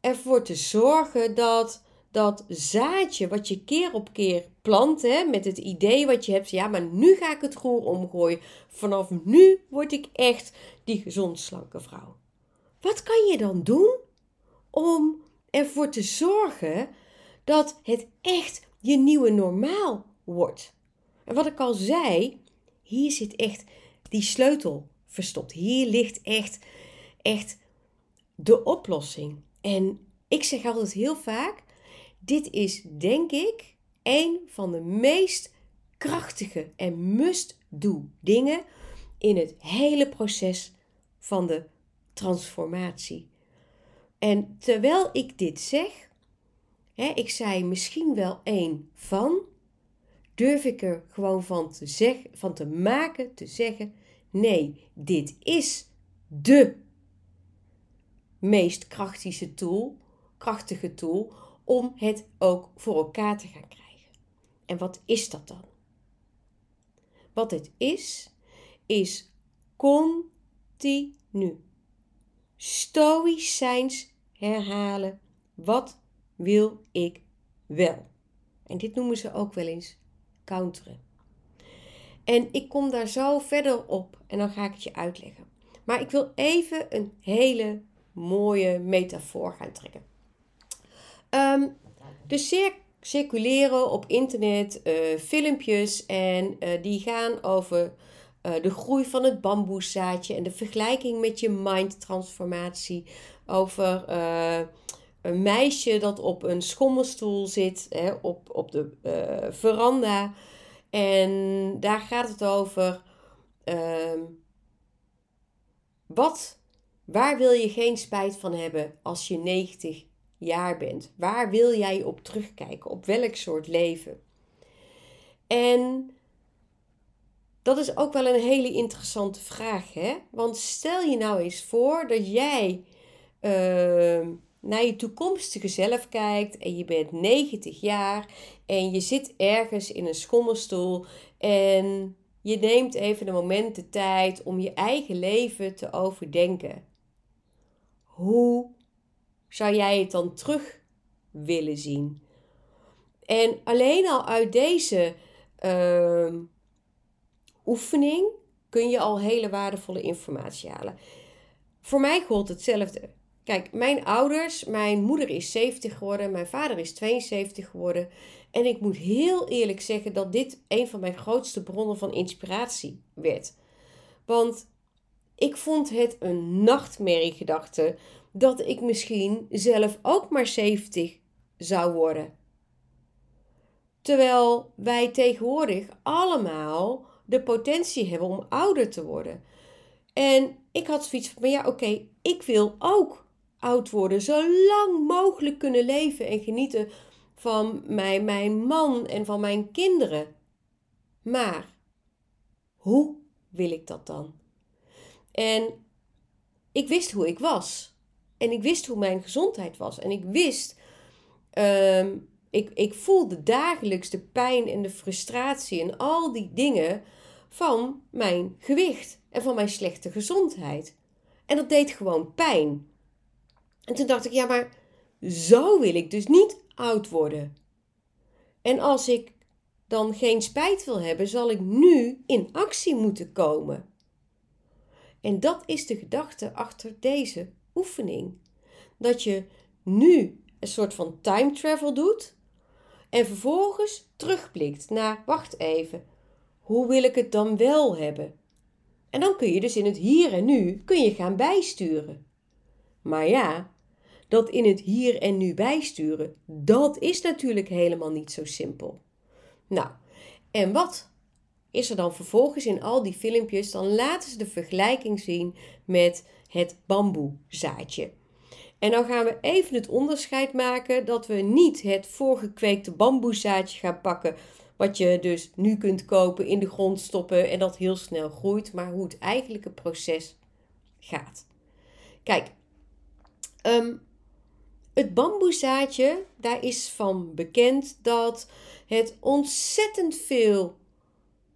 ervoor 0.00 0.42
te 0.42 0.54
zorgen 0.54 1.34
dat 1.34 1.82
dat 2.10 2.44
zaadje 2.48 3.28
wat 3.28 3.48
je 3.48 3.64
keer 3.64 3.92
op 3.92 4.12
keer 4.12 4.44
plant, 4.62 5.02
hè, 5.02 5.24
met 5.24 5.44
het 5.44 5.58
idee 5.58 6.06
wat 6.06 6.26
je 6.26 6.32
hebt, 6.32 6.50
ja, 6.50 6.68
maar 6.68 6.82
nu 6.82 7.14
ga 7.14 7.32
ik 7.32 7.40
het 7.40 7.54
roer 7.54 7.84
omgooien. 7.84 8.40
Vanaf 8.68 9.10
nu 9.24 9.60
word 9.68 9.92
ik 9.92 10.08
echt 10.12 10.52
die 10.84 11.00
gezond 11.00 11.38
slanke 11.38 11.80
vrouw. 11.80 12.16
Wat 12.80 13.02
kan 13.02 13.26
je 13.30 13.38
dan 13.38 13.62
doen 13.62 13.96
om 14.70 15.22
ervoor 15.50 15.88
te 15.88 16.02
zorgen 16.02 16.88
dat 17.44 17.80
het 17.82 18.06
echt 18.20 18.66
je 18.80 18.96
nieuwe 18.96 19.30
normaal 19.30 20.04
wordt. 20.24 20.72
En 21.24 21.34
wat 21.34 21.46
ik 21.46 21.60
al 21.60 21.74
zei, 21.74 22.40
hier 22.82 23.10
zit 23.10 23.36
echt 23.36 23.64
die 24.08 24.22
sleutel 24.22 24.88
verstopt. 25.14 25.52
Hier 25.52 25.86
ligt 25.86 26.22
echt, 26.22 26.58
echt 27.22 27.58
de 28.34 28.64
oplossing. 28.64 29.40
En 29.60 30.00
ik 30.28 30.42
zeg 30.42 30.64
altijd 30.64 30.92
heel 30.92 31.16
vaak: 31.16 31.62
dit 32.18 32.50
is 32.50 32.82
denk 32.98 33.32
ik 33.32 33.74
een 34.02 34.40
van 34.46 34.72
de 34.72 34.80
meest 34.80 35.52
krachtige 35.96 36.72
en 36.76 37.16
must-do 37.16 38.08
dingen 38.20 38.64
in 39.18 39.36
het 39.36 39.54
hele 39.58 40.08
proces 40.08 40.72
van 41.18 41.46
de 41.46 41.64
transformatie. 42.12 43.28
En 44.18 44.56
terwijl 44.58 45.08
ik 45.12 45.38
dit 45.38 45.60
zeg, 45.60 46.10
hè, 46.94 47.12
ik 47.14 47.30
zei 47.30 47.64
misschien 47.64 48.14
wel 48.14 48.40
één 48.42 48.90
van, 48.94 49.38
durf 50.34 50.64
ik 50.64 50.82
er 50.82 51.04
gewoon 51.08 51.44
van 51.44 51.72
te, 51.72 51.86
zeg, 51.86 52.16
van 52.32 52.54
te 52.54 52.66
maken, 52.66 53.34
te 53.34 53.46
zeggen: 53.46 53.94
nee, 54.34 54.88
dit 54.92 55.36
is 55.42 55.88
de 56.26 56.76
meest 58.38 58.86
krachtige 58.86 59.54
tool, 59.54 59.98
krachtige 60.38 60.94
tool 60.94 61.32
om 61.64 61.92
het 61.96 62.26
ook 62.38 62.70
voor 62.76 62.96
elkaar 62.96 63.38
te 63.38 63.46
gaan 63.46 63.68
krijgen. 63.68 64.10
En 64.66 64.78
wat 64.78 65.02
is 65.04 65.30
dat 65.30 65.48
dan? 65.48 65.64
Wat 67.32 67.50
het 67.50 67.70
is, 67.76 68.30
is 68.86 69.30
continu. 69.76 71.60
Stoïcijns 72.56 74.12
herhalen. 74.32 75.20
Wat 75.54 76.00
wil 76.36 76.84
ik 76.92 77.20
wel? 77.66 78.06
En 78.66 78.78
dit 78.78 78.94
noemen 78.94 79.16
ze 79.16 79.32
ook 79.32 79.54
wel 79.54 79.66
eens 79.66 79.96
counteren. 80.44 81.00
En 82.24 82.48
ik 82.52 82.68
kom 82.68 82.90
daar 82.90 83.08
zo 83.08 83.38
verder 83.38 83.86
op 83.86 84.18
en 84.26 84.38
dan 84.38 84.50
ga 84.50 84.64
ik 84.64 84.72
het 84.72 84.82
je 84.82 84.94
uitleggen. 84.94 85.44
Maar 85.84 86.00
ik 86.00 86.10
wil 86.10 86.32
even 86.34 86.86
een 86.88 87.12
hele 87.20 87.82
mooie 88.12 88.78
metafoor 88.78 89.56
gaan 89.58 89.72
trekken. 89.72 90.02
Um, 91.30 91.76
dus 92.26 92.54
circuleren 93.00 93.90
op 93.90 94.04
internet 94.06 94.80
uh, 94.84 95.18
filmpjes 95.18 96.06
en 96.06 96.56
uh, 96.58 96.82
die 96.82 97.00
gaan 97.00 97.42
over 97.42 97.92
uh, 98.42 98.52
de 98.62 98.70
groei 98.70 99.04
van 99.04 99.24
het 99.24 99.40
bamboezaadje 99.40 100.34
en 100.34 100.42
de 100.42 100.50
vergelijking 100.50 101.20
met 101.20 101.40
je 101.40 101.50
mindtransformatie 101.50 103.04
over 103.46 104.04
een 105.22 105.42
meisje 105.42 105.98
dat 105.98 106.20
op 106.20 106.42
een 106.42 106.62
schommelstoel 106.62 107.46
zit 107.46 107.86
hè, 107.88 108.12
op, 108.22 108.48
op 108.52 108.70
de 108.70 108.90
veranda. 109.50 110.32
En 110.94 111.76
daar 111.80 112.00
gaat 112.00 112.28
het 112.28 112.44
over. 112.44 113.02
Uh, 113.64 114.22
wat, 116.06 116.58
waar 117.04 117.38
wil 117.38 117.50
je 117.50 117.68
geen 117.68 117.96
spijt 117.96 118.36
van 118.36 118.54
hebben 118.54 118.98
als 119.02 119.28
je 119.28 119.38
90 119.38 120.04
jaar 120.38 120.76
bent? 120.76 121.12
Waar 121.16 121.50
wil 121.50 121.74
jij 121.78 122.02
op 122.02 122.20
terugkijken? 122.20 122.90
Op 122.90 123.06
welk 123.06 123.34
soort 123.34 123.66
leven? 123.66 124.22
En 125.46 126.10
dat 127.62 127.78
is 127.78 127.96
ook 127.96 128.12
wel 128.12 128.26
een 128.26 128.40
hele 128.40 128.72
interessante 128.72 129.40
vraag, 129.40 129.92
hè? 129.92 130.16
Want 130.30 130.56
stel 130.56 131.00
je 131.00 131.16
nou 131.16 131.40
eens 131.40 131.64
voor 131.64 132.06
dat 132.08 132.32
jij 132.32 132.84
Ehm, 133.44 134.28
naar 134.64 134.84
je 134.84 134.96
toekomstige 134.96 135.68
zelf 135.68 136.08
kijkt 136.08 136.56
en 136.56 136.76
je 136.76 136.84
bent 136.84 137.12
90 137.12 137.80
jaar 137.80 138.26
en 138.66 138.90
je 138.90 139.00
zit 139.00 139.34
ergens 139.36 139.92
in 139.92 140.06
een 140.06 140.14
schommelstoel 140.14 141.06
en 141.38 142.16
je 142.40 142.58
neemt 142.58 142.94
even 142.94 143.26
een 143.26 143.34
moment 143.34 143.74
de 143.74 143.88
tijd 143.88 144.42
om 144.42 144.60
je 144.60 144.72
eigen 144.72 145.18
leven 145.18 145.74
te 145.74 145.92
overdenken. 145.92 146.84
Hoe 148.02 148.70
zou 149.48 149.74
jij 149.74 149.98
het 149.98 150.10
dan 150.10 150.34
terug 150.34 150.80
willen 151.30 151.78
zien? 151.78 152.22
En 153.24 153.60
alleen 153.64 154.08
al 154.08 154.26
uit 154.26 154.52
deze 154.52 155.14
uh, 155.64 156.34
oefening 157.66 158.28
kun 158.68 158.88
je 158.88 158.98
al 158.98 159.20
hele 159.20 159.48
waardevolle 159.48 160.00
informatie 160.00 160.70
halen. 160.70 160.98
Voor 161.80 162.00
mij 162.00 162.22
gold 162.22 162.48
hetzelfde. 162.48 163.10
Kijk, 163.44 163.72
mijn 163.72 164.04
ouders, 164.04 164.64
mijn 164.64 165.02
moeder 165.02 165.28
is 165.28 165.52
70 165.52 165.98
geworden, 165.98 166.30
mijn 166.30 166.46
vader 166.46 166.78
is 166.78 166.94
72 166.94 167.70
geworden. 167.70 168.08
En 168.50 168.66
ik 168.66 168.80
moet 168.80 168.96
heel 168.96 169.48
eerlijk 169.48 169.80
zeggen 169.80 170.12
dat 170.12 170.32
dit 170.32 170.62
een 170.68 170.88
van 170.88 171.00
mijn 171.00 171.16
grootste 171.16 171.62
bronnen 171.62 171.98
van 171.98 172.12
inspiratie 172.12 173.02
werd. 173.14 173.54
Want 174.26 174.66
ik 175.36 175.56
vond 175.56 175.90
het 175.90 176.16
een 176.18 176.62
nachtmerriegedachte 176.62 177.96
dat 178.32 178.60
ik 178.60 178.80
misschien 178.80 179.46
zelf 179.50 179.98
ook 180.02 180.30
maar 180.30 180.46
70 180.46 181.18
zou 181.56 181.92
worden. 181.92 182.36
Terwijl 184.02 184.72
wij 184.76 185.08
tegenwoordig 185.08 185.86
allemaal 186.02 187.06
de 187.24 187.42
potentie 187.42 188.08
hebben 188.08 188.28
om 188.28 188.46
ouder 188.48 188.90
te 188.90 189.04
worden. 189.04 189.42
En 190.12 190.58
ik 190.72 190.86
had 190.86 191.04
zoiets 191.04 191.28
van, 191.28 191.50
ja 191.50 191.66
oké, 191.66 192.06
ik 192.22 192.42
wil 192.42 192.74
ook 192.78 193.23
oud 193.64 193.90
worden. 193.90 194.22
Zo 194.22 194.50
lang 194.66 195.06
mogelijk 195.06 195.58
kunnen 195.58 195.84
leven 195.84 196.26
en 196.26 196.40
genieten 196.40 196.88
van 197.34 197.82
mijn, 197.86 198.66
man 198.66 199.06
en 199.06 199.24
van 199.24 199.40
mijn 199.40 199.70
kinderen. 199.70 200.26
Maar 201.22 201.74
hoe 202.76 203.16
wil 203.48 203.70
ik 203.70 203.86
dat 203.86 204.06
dan? 204.06 204.34
En 205.32 205.84
ik 206.72 206.88
wist 206.88 207.10
hoe 207.10 207.28
ik 207.28 207.38
was. 207.38 207.94
En 208.36 208.50
ik 208.50 208.62
wist 208.62 208.86
hoe 208.86 208.98
mijn 208.98 209.22
gezondheid 209.22 209.76
was. 209.76 209.98
En 209.98 210.10
ik 210.10 210.24
wist, 210.24 210.80
um, 211.58 212.28
ik, 212.50 212.70
ik 212.74 212.94
voelde 212.94 213.42
dagelijks 213.42 214.10
de 214.10 214.20
pijn 214.20 214.68
en 214.68 214.82
de 214.82 214.90
frustratie 214.90 215.80
en 215.80 215.96
al 215.96 216.32
die 216.32 216.50
dingen 216.54 217.02
van 217.48 218.02
mijn 218.10 218.56
gewicht 218.58 219.20
en 219.30 219.42
van 219.42 219.54
mijn 219.54 219.68
slechte 219.68 220.10
gezondheid. 220.10 220.96
En 221.46 221.56
dat 221.56 221.68
deed 221.68 221.90
gewoon 221.90 222.34
pijn. 222.34 222.88
En 223.84 223.94
toen 223.94 224.06
dacht 224.06 224.24
ik, 224.24 224.32
ja, 224.32 224.46
maar 224.46 224.76
zo 225.30 225.80
wil 225.80 225.94
ik 225.94 226.10
dus 226.10 226.26
niet 226.26 226.56
oud 226.74 227.08
worden. 227.08 227.56
En 228.62 228.78
als 228.78 229.08
ik 229.08 229.32
dan 229.88 230.14
geen 230.14 230.42
spijt 230.42 230.84
wil 230.84 231.00
hebben, 231.00 231.28
zal 231.28 231.50
ik 231.50 231.60
nu 231.60 232.22
in 232.26 232.48
actie 232.52 232.94
moeten 232.94 233.32
komen. 233.32 233.88
En 235.20 235.40
dat 235.40 235.62
is 235.66 235.86
de 235.86 235.96
gedachte 235.96 236.54
achter 236.54 236.96
deze 237.00 237.48
oefening. 237.74 238.38
Dat 238.98 239.22
je 239.22 239.44
nu 239.82 240.42
een 240.60 240.68
soort 240.68 240.94
van 240.94 241.18
time 241.20 241.52
travel 241.52 241.94
doet 241.94 242.34
en 243.10 243.26
vervolgens 243.26 244.08
terugblikt 244.16 244.90
naar, 244.90 245.22
wacht 245.26 245.58
even, 245.60 246.04
hoe 246.60 246.88
wil 246.88 247.02
ik 247.02 247.14
het 247.14 247.32
dan 247.32 247.56
wel 247.56 247.96
hebben? 247.96 248.38
En 249.10 249.20
dan 249.20 249.36
kun 249.36 249.52
je 249.52 249.60
dus 249.60 249.76
in 249.76 249.84
het 249.84 249.96
hier 249.96 250.32
en 250.32 250.44
nu 250.44 250.82
kun 250.84 251.02
je 251.02 251.14
gaan 251.14 251.36
bijsturen. 251.36 252.26
Maar 253.02 253.28
ja, 253.28 253.73
dat 254.28 254.50
in 254.50 254.64
het 254.64 254.80
hier 254.80 255.22
en 255.22 255.36
nu 255.36 255.54
bijsturen, 255.54 256.34
dat 256.46 256.98
is 256.98 257.20
natuurlijk 257.20 257.68
helemaal 257.68 258.10
niet 258.10 258.32
zo 258.32 258.44
simpel. 258.44 259.00
Nou, 259.66 259.88
en 260.50 260.72
wat 260.72 261.10
is 261.70 261.90
er 261.90 261.96
dan 261.96 262.14
vervolgens 262.14 262.66
in 262.66 262.82
al 262.82 263.02
die 263.02 263.12
filmpjes? 263.12 263.70
Dan 263.70 263.94
laten 263.94 264.30
ze 264.30 264.38
de 264.38 264.46
vergelijking 264.46 265.20
zien 265.20 265.54
met 265.84 266.28
het 266.48 266.76
bamboezaadje. 266.86 268.10
En 268.78 268.90
dan 268.90 269.04
gaan 269.04 269.24
we 269.24 269.38
even 269.40 269.74
het 269.74 269.88
onderscheid 269.88 270.52
maken 270.52 271.06
dat 271.06 271.26
we 271.26 271.34
niet 271.34 271.82
het 271.82 272.06
voorgekweekte 272.06 272.92
bamboezaadje 272.92 273.78
gaan 273.78 274.00
pakken, 274.00 274.36
wat 274.76 274.96
je 274.96 275.18
dus 275.20 275.50
nu 275.56 275.76
kunt 275.76 276.04
kopen, 276.04 276.46
in 276.46 276.58
de 276.58 276.70
grond 276.70 277.00
stoppen 277.00 277.50
en 277.50 277.58
dat 277.58 277.76
heel 277.76 277.96
snel 277.96 278.28
groeit, 278.28 278.72
maar 278.72 278.92
hoe 278.92 279.04
het 279.04 279.18
eigenlijke 279.18 279.70
proces 279.70 280.36
gaat. 280.98 281.46
Kijk, 282.22 282.50
um, 283.66 284.02
het 284.94 285.14
bamboezaadje, 285.14 286.24
daar 286.36 286.62
is 286.62 286.88
van 286.88 287.34
bekend 287.34 287.98
dat 288.02 288.48
het 288.86 289.16
ontzettend 289.20 290.14
veel 290.14 290.76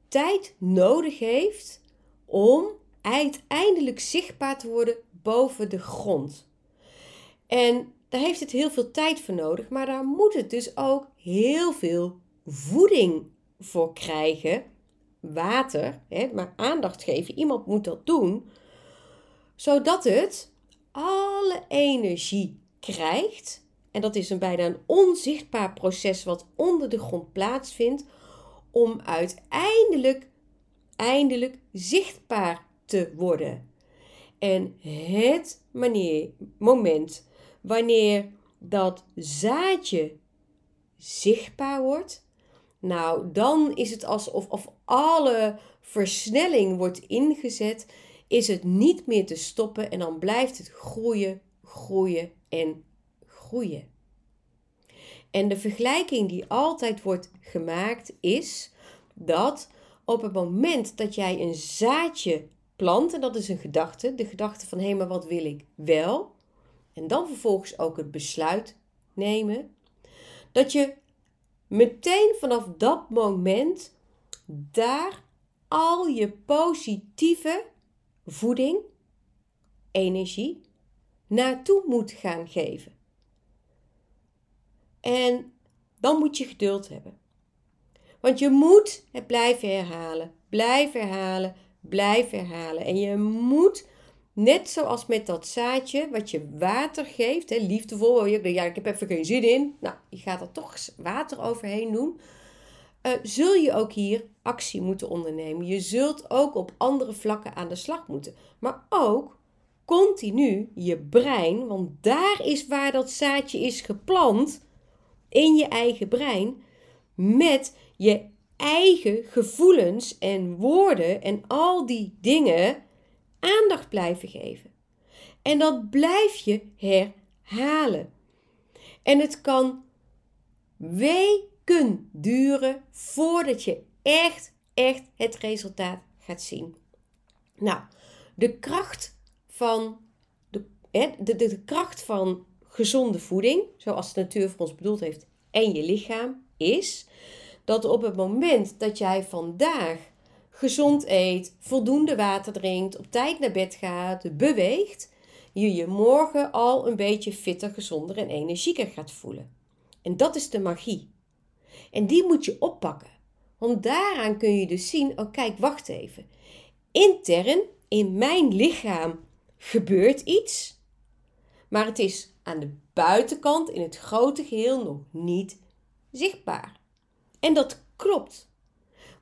tijd 0.09 0.55
nodig 0.59 1.19
heeft 1.19 1.81
om 2.25 2.67
uiteindelijk 3.01 4.01
zichtbaar 4.01 4.59
te 4.59 4.69
worden 4.69 4.97
boven 5.11 5.71
de 5.71 5.79
grond. 5.79 6.49
En 7.47 7.93
daar 8.09 8.21
heeft 8.21 8.41
het 8.41 8.51
heel 8.51 8.71
veel 8.71 8.91
tijd 8.91 9.21
voor 9.21 9.35
nodig, 9.35 9.69
maar 9.69 9.87
daar 9.87 10.05
moet 10.05 10.35
het 10.35 10.51
dus 10.51 10.77
ook 10.77 11.07
heel 11.17 11.73
veel 11.73 12.19
voeding 12.47 13.27
voor 13.61 13.93
krijgen. 13.93 14.63
Water, 15.21 16.01
hè, 16.09 16.31
maar 16.33 16.53
aandacht 16.57 17.03
geven. 17.03 17.39
Iemand 17.39 17.67
moet 17.67 17.85
dat 17.85 18.07
doen, 18.07 18.51
zodat 19.57 20.05
het 20.05 20.53
alle 20.93 21.63
energie 21.69 22.61
krijgt. 22.81 23.67
En 23.91 24.01
dat 24.01 24.17
is 24.17 24.31
een 24.31 24.39
bijna 24.39 24.77
onzichtbaar 24.87 25.73
proces 25.73 26.25
wat 26.25 26.47
onder 26.57 26.89
de 26.89 26.99
grond 26.99 27.33
plaatsvindt. 27.33 28.05
Om 28.71 29.01
uiteindelijk 29.01 30.29
eindelijk 30.99 31.59
zichtbaar 31.73 32.67
te 32.85 33.13
worden. 33.17 33.71
En 34.39 34.77
het 34.83 35.63
manier, 35.71 36.31
moment 36.59 37.27
wanneer 37.61 38.29
dat 38.59 39.05
zaadje 39.15 40.17
zichtbaar 40.97 41.83
wordt, 41.83 42.27
nou 42.79 43.33
dan 43.33 43.75
is 43.75 43.91
het 43.91 44.05
alsof 44.05 44.49
of 44.49 44.69
alle 44.85 45.59
versnelling 45.81 46.77
wordt 46.77 46.99
ingezet, 46.99 47.87
is 48.29 48.49
het 48.49 48.65
niet 48.65 49.07
meer 49.07 49.27
te 49.27 49.37
stoppen 49.37 49.91
en 49.91 49.99
dan 49.99 50.19
blijft 50.19 50.59
het 50.59 50.69
groeien, 50.69 51.41
groeien 51.69 52.33
en 52.49 52.85
groeien. 53.27 53.89
En 55.31 55.49
de 55.49 55.57
vergelijking 55.57 56.29
die 56.29 56.45
altijd 56.47 57.03
wordt 57.03 57.31
gemaakt 57.41 58.13
is 58.21 58.73
dat 59.15 59.71
op 60.05 60.23
het 60.23 60.33
moment 60.33 60.97
dat 60.97 61.15
jij 61.15 61.41
een 61.41 61.55
zaadje 61.55 62.49
plant, 62.77 63.15
en 63.15 63.21
dat 63.21 63.37
is 63.37 63.49
een 63.49 63.59
gedachte, 63.59 64.15
de 64.15 64.27
gedachte 64.27 64.67
van 64.67 64.79
hé, 64.79 64.85
hey, 64.85 64.95
maar 64.95 65.09
wat 65.09 65.27
wil 65.27 65.45
ik 65.45 65.65
wel? 65.75 66.35
En 66.93 67.07
dan 67.07 67.27
vervolgens 67.27 67.79
ook 67.79 67.97
het 67.97 68.11
besluit 68.11 68.77
nemen, 69.13 69.75
dat 70.53 70.73
je 70.73 70.95
meteen 71.67 72.35
vanaf 72.41 72.69
dat 72.77 73.11
moment 73.11 73.97
daar 74.47 75.23
al 75.69 76.07
je 76.07 76.31
positieve 76.31 77.65
voeding, 78.27 78.79
energie, 79.91 80.61
naartoe 81.29 81.83
moet 81.87 82.11
gaan 82.11 82.49
geven. 82.49 82.93
En 85.01 85.53
dan 86.01 86.19
moet 86.19 86.37
je 86.37 86.45
geduld 86.45 86.89
hebben. 86.89 87.19
Want 88.21 88.39
je 88.39 88.49
moet 88.49 89.05
het 89.13 89.27
blijven 89.27 89.77
herhalen, 89.77 90.33
blijven 90.49 91.09
herhalen, 91.09 91.55
blijven 91.81 92.39
herhalen. 92.39 92.85
En 92.85 92.97
je 92.97 93.17
moet, 93.17 93.87
net 94.33 94.69
zoals 94.69 95.07
met 95.07 95.27
dat 95.27 95.47
zaadje, 95.47 96.09
wat 96.11 96.31
je 96.31 96.49
water 96.59 97.05
geeft, 97.05 97.51
hè, 97.51 97.57
liefdevol, 97.57 98.27
je, 98.27 98.53
ja, 98.53 98.65
ik 98.65 98.75
heb 98.75 98.87
even 98.87 99.07
geen 99.07 99.25
zin 99.25 99.43
in. 99.43 99.77
Nou, 99.81 99.95
je 100.09 100.17
gaat 100.17 100.41
er 100.41 100.53
toch 100.53 100.75
water 100.97 101.43
overheen 101.43 101.93
doen. 101.93 102.21
Uh, 103.03 103.13
zul 103.23 103.55
je 103.55 103.73
ook 103.73 103.93
hier 103.93 104.25
actie 104.43 104.81
moeten 104.81 105.09
ondernemen. 105.09 105.67
Je 105.67 105.81
zult 105.81 106.31
ook 106.31 106.55
op 106.55 106.73
andere 106.77 107.13
vlakken 107.13 107.57
aan 107.57 107.69
de 107.69 107.75
slag 107.75 108.07
moeten. 108.07 108.35
Maar 108.59 108.87
ook 108.89 109.38
continu 109.89 110.69
je 110.75 110.99
brein, 110.99 111.67
want 111.67 111.91
daar 112.01 112.41
is 112.45 112.67
waar 112.67 112.93
dat 112.93 113.11
zaadje 113.11 113.61
is 113.61 113.81
geplant, 113.81 114.67
in 115.29 115.55
je 115.55 115.69
eigen 115.69 116.09
brein, 116.09 116.63
met 117.15 117.77
je 117.97 118.25
eigen 118.57 119.25
gevoelens 119.25 120.19
en 120.19 120.57
woorden 120.57 121.23
en 121.23 121.45
al 121.47 121.87
die 121.87 122.19
dingen 122.21 122.83
aandacht 123.41 123.89
blijven 123.89 124.29
geven. 124.29 124.71
En 125.43 125.59
dat 125.59 125.91
blijf 125.91 126.37
je 126.37 126.63
herhalen. 126.75 128.13
En 129.03 129.21
het 129.21 129.41
kan 129.41 129.85
weken 130.77 132.11
duren 132.13 132.83
voordat 132.91 133.65
je 133.65 133.83
echt, 134.03 134.55
echt 134.75 135.03
het 135.17 135.37
resultaat 135.37 136.01
gaat 136.19 136.43
zien. 136.43 136.77
Nou, 137.55 137.81
de 138.35 138.59
kracht 138.59 139.18
van 139.59 139.99
de, 140.51 140.65
de, 140.91 141.37
de, 141.37 141.37
de 141.37 141.61
kracht 141.65 142.03
van 142.03 142.47
gezonde 142.63 143.19
voeding, 143.19 143.63
zoals 143.77 144.13
de 144.13 144.21
natuur 144.21 144.51
voor 144.51 144.61
ons 144.61 144.75
bedoeld 144.75 145.01
heeft, 145.01 145.27
en 145.51 145.75
je 145.75 145.83
lichaam, 145.83 146.45
is 146.57 147.07
dat 147.65 147.85
op 147.85 148.03
het 148.03 148.17
moment 148.17 148.81
dat 148.81 148.99
jij 148.99 149.25
vandaag 149.25 149.99
gezond 150.51 151.07
eet, 151.07 151.57
voldoende 151.59 152.17
water 152.17 152.53
drinkt, 152.53 152.99
op 152.99 153.11
tijd 153.11 153.39
naar 153.39 153.51
bed 153.51 153.75
gaat, 153.75 154.37
beweegt, 154.37 155.13
je 155.53 155.75
je 155.75 155.87
morgen 155.87 156.53
al 156.53 156.89
een 156.89 156.97
beetje 156.97 157.33
fitter, 157.33 157.71
gezonder 157.71 158.17
en 158.17 158.29
energieker 158.29 158.87
gaat 158.87 159.11
voelen. 159.11 159.53
En 160.03 160.17
dat 160.17 160.37
is 160.37 160.51
de 160.51 160.61
magie. 160.61 161.11
En 161.91 162.07
die 162.07 162.27
moet 162.27 162.45
je 162.45 162.57
oppakken. 162.61 163.11
Want 163.59 163.83
daaraan 163.83 164.39
kun 164.39 164.55
je 164.55 164.67
dus 164.67 164.89
zien: 164.91 165.19
oh 165.19 165.33
kijk, 165.33 165.59
wacht 165.59 165.89
even. 165.89 166.27
Intern, 166.93 167.61
in 167.89 168.19
mijn 168.19 168.55
lichaam, 168.55 169.27
gebeurt 169.59 170.21
iets. 170.21 170.81
Maar 171.69 171.87
het 171.87 171.99
is 171.99 172.33
aan 172.43 172.61
de 172.61 172.77
buitenkant, 172.93 173.71
in 173.71 173.83
het 173.83 173.97
grote 173.97 174.45
geheel, 174.45 174.85
nog 174.85 175.01
niet 175.11 175.61
zichtbaar. 176.11 176.81
En 177.41 177.55
dat 177.55 177.83
klopt. 177.97 178.51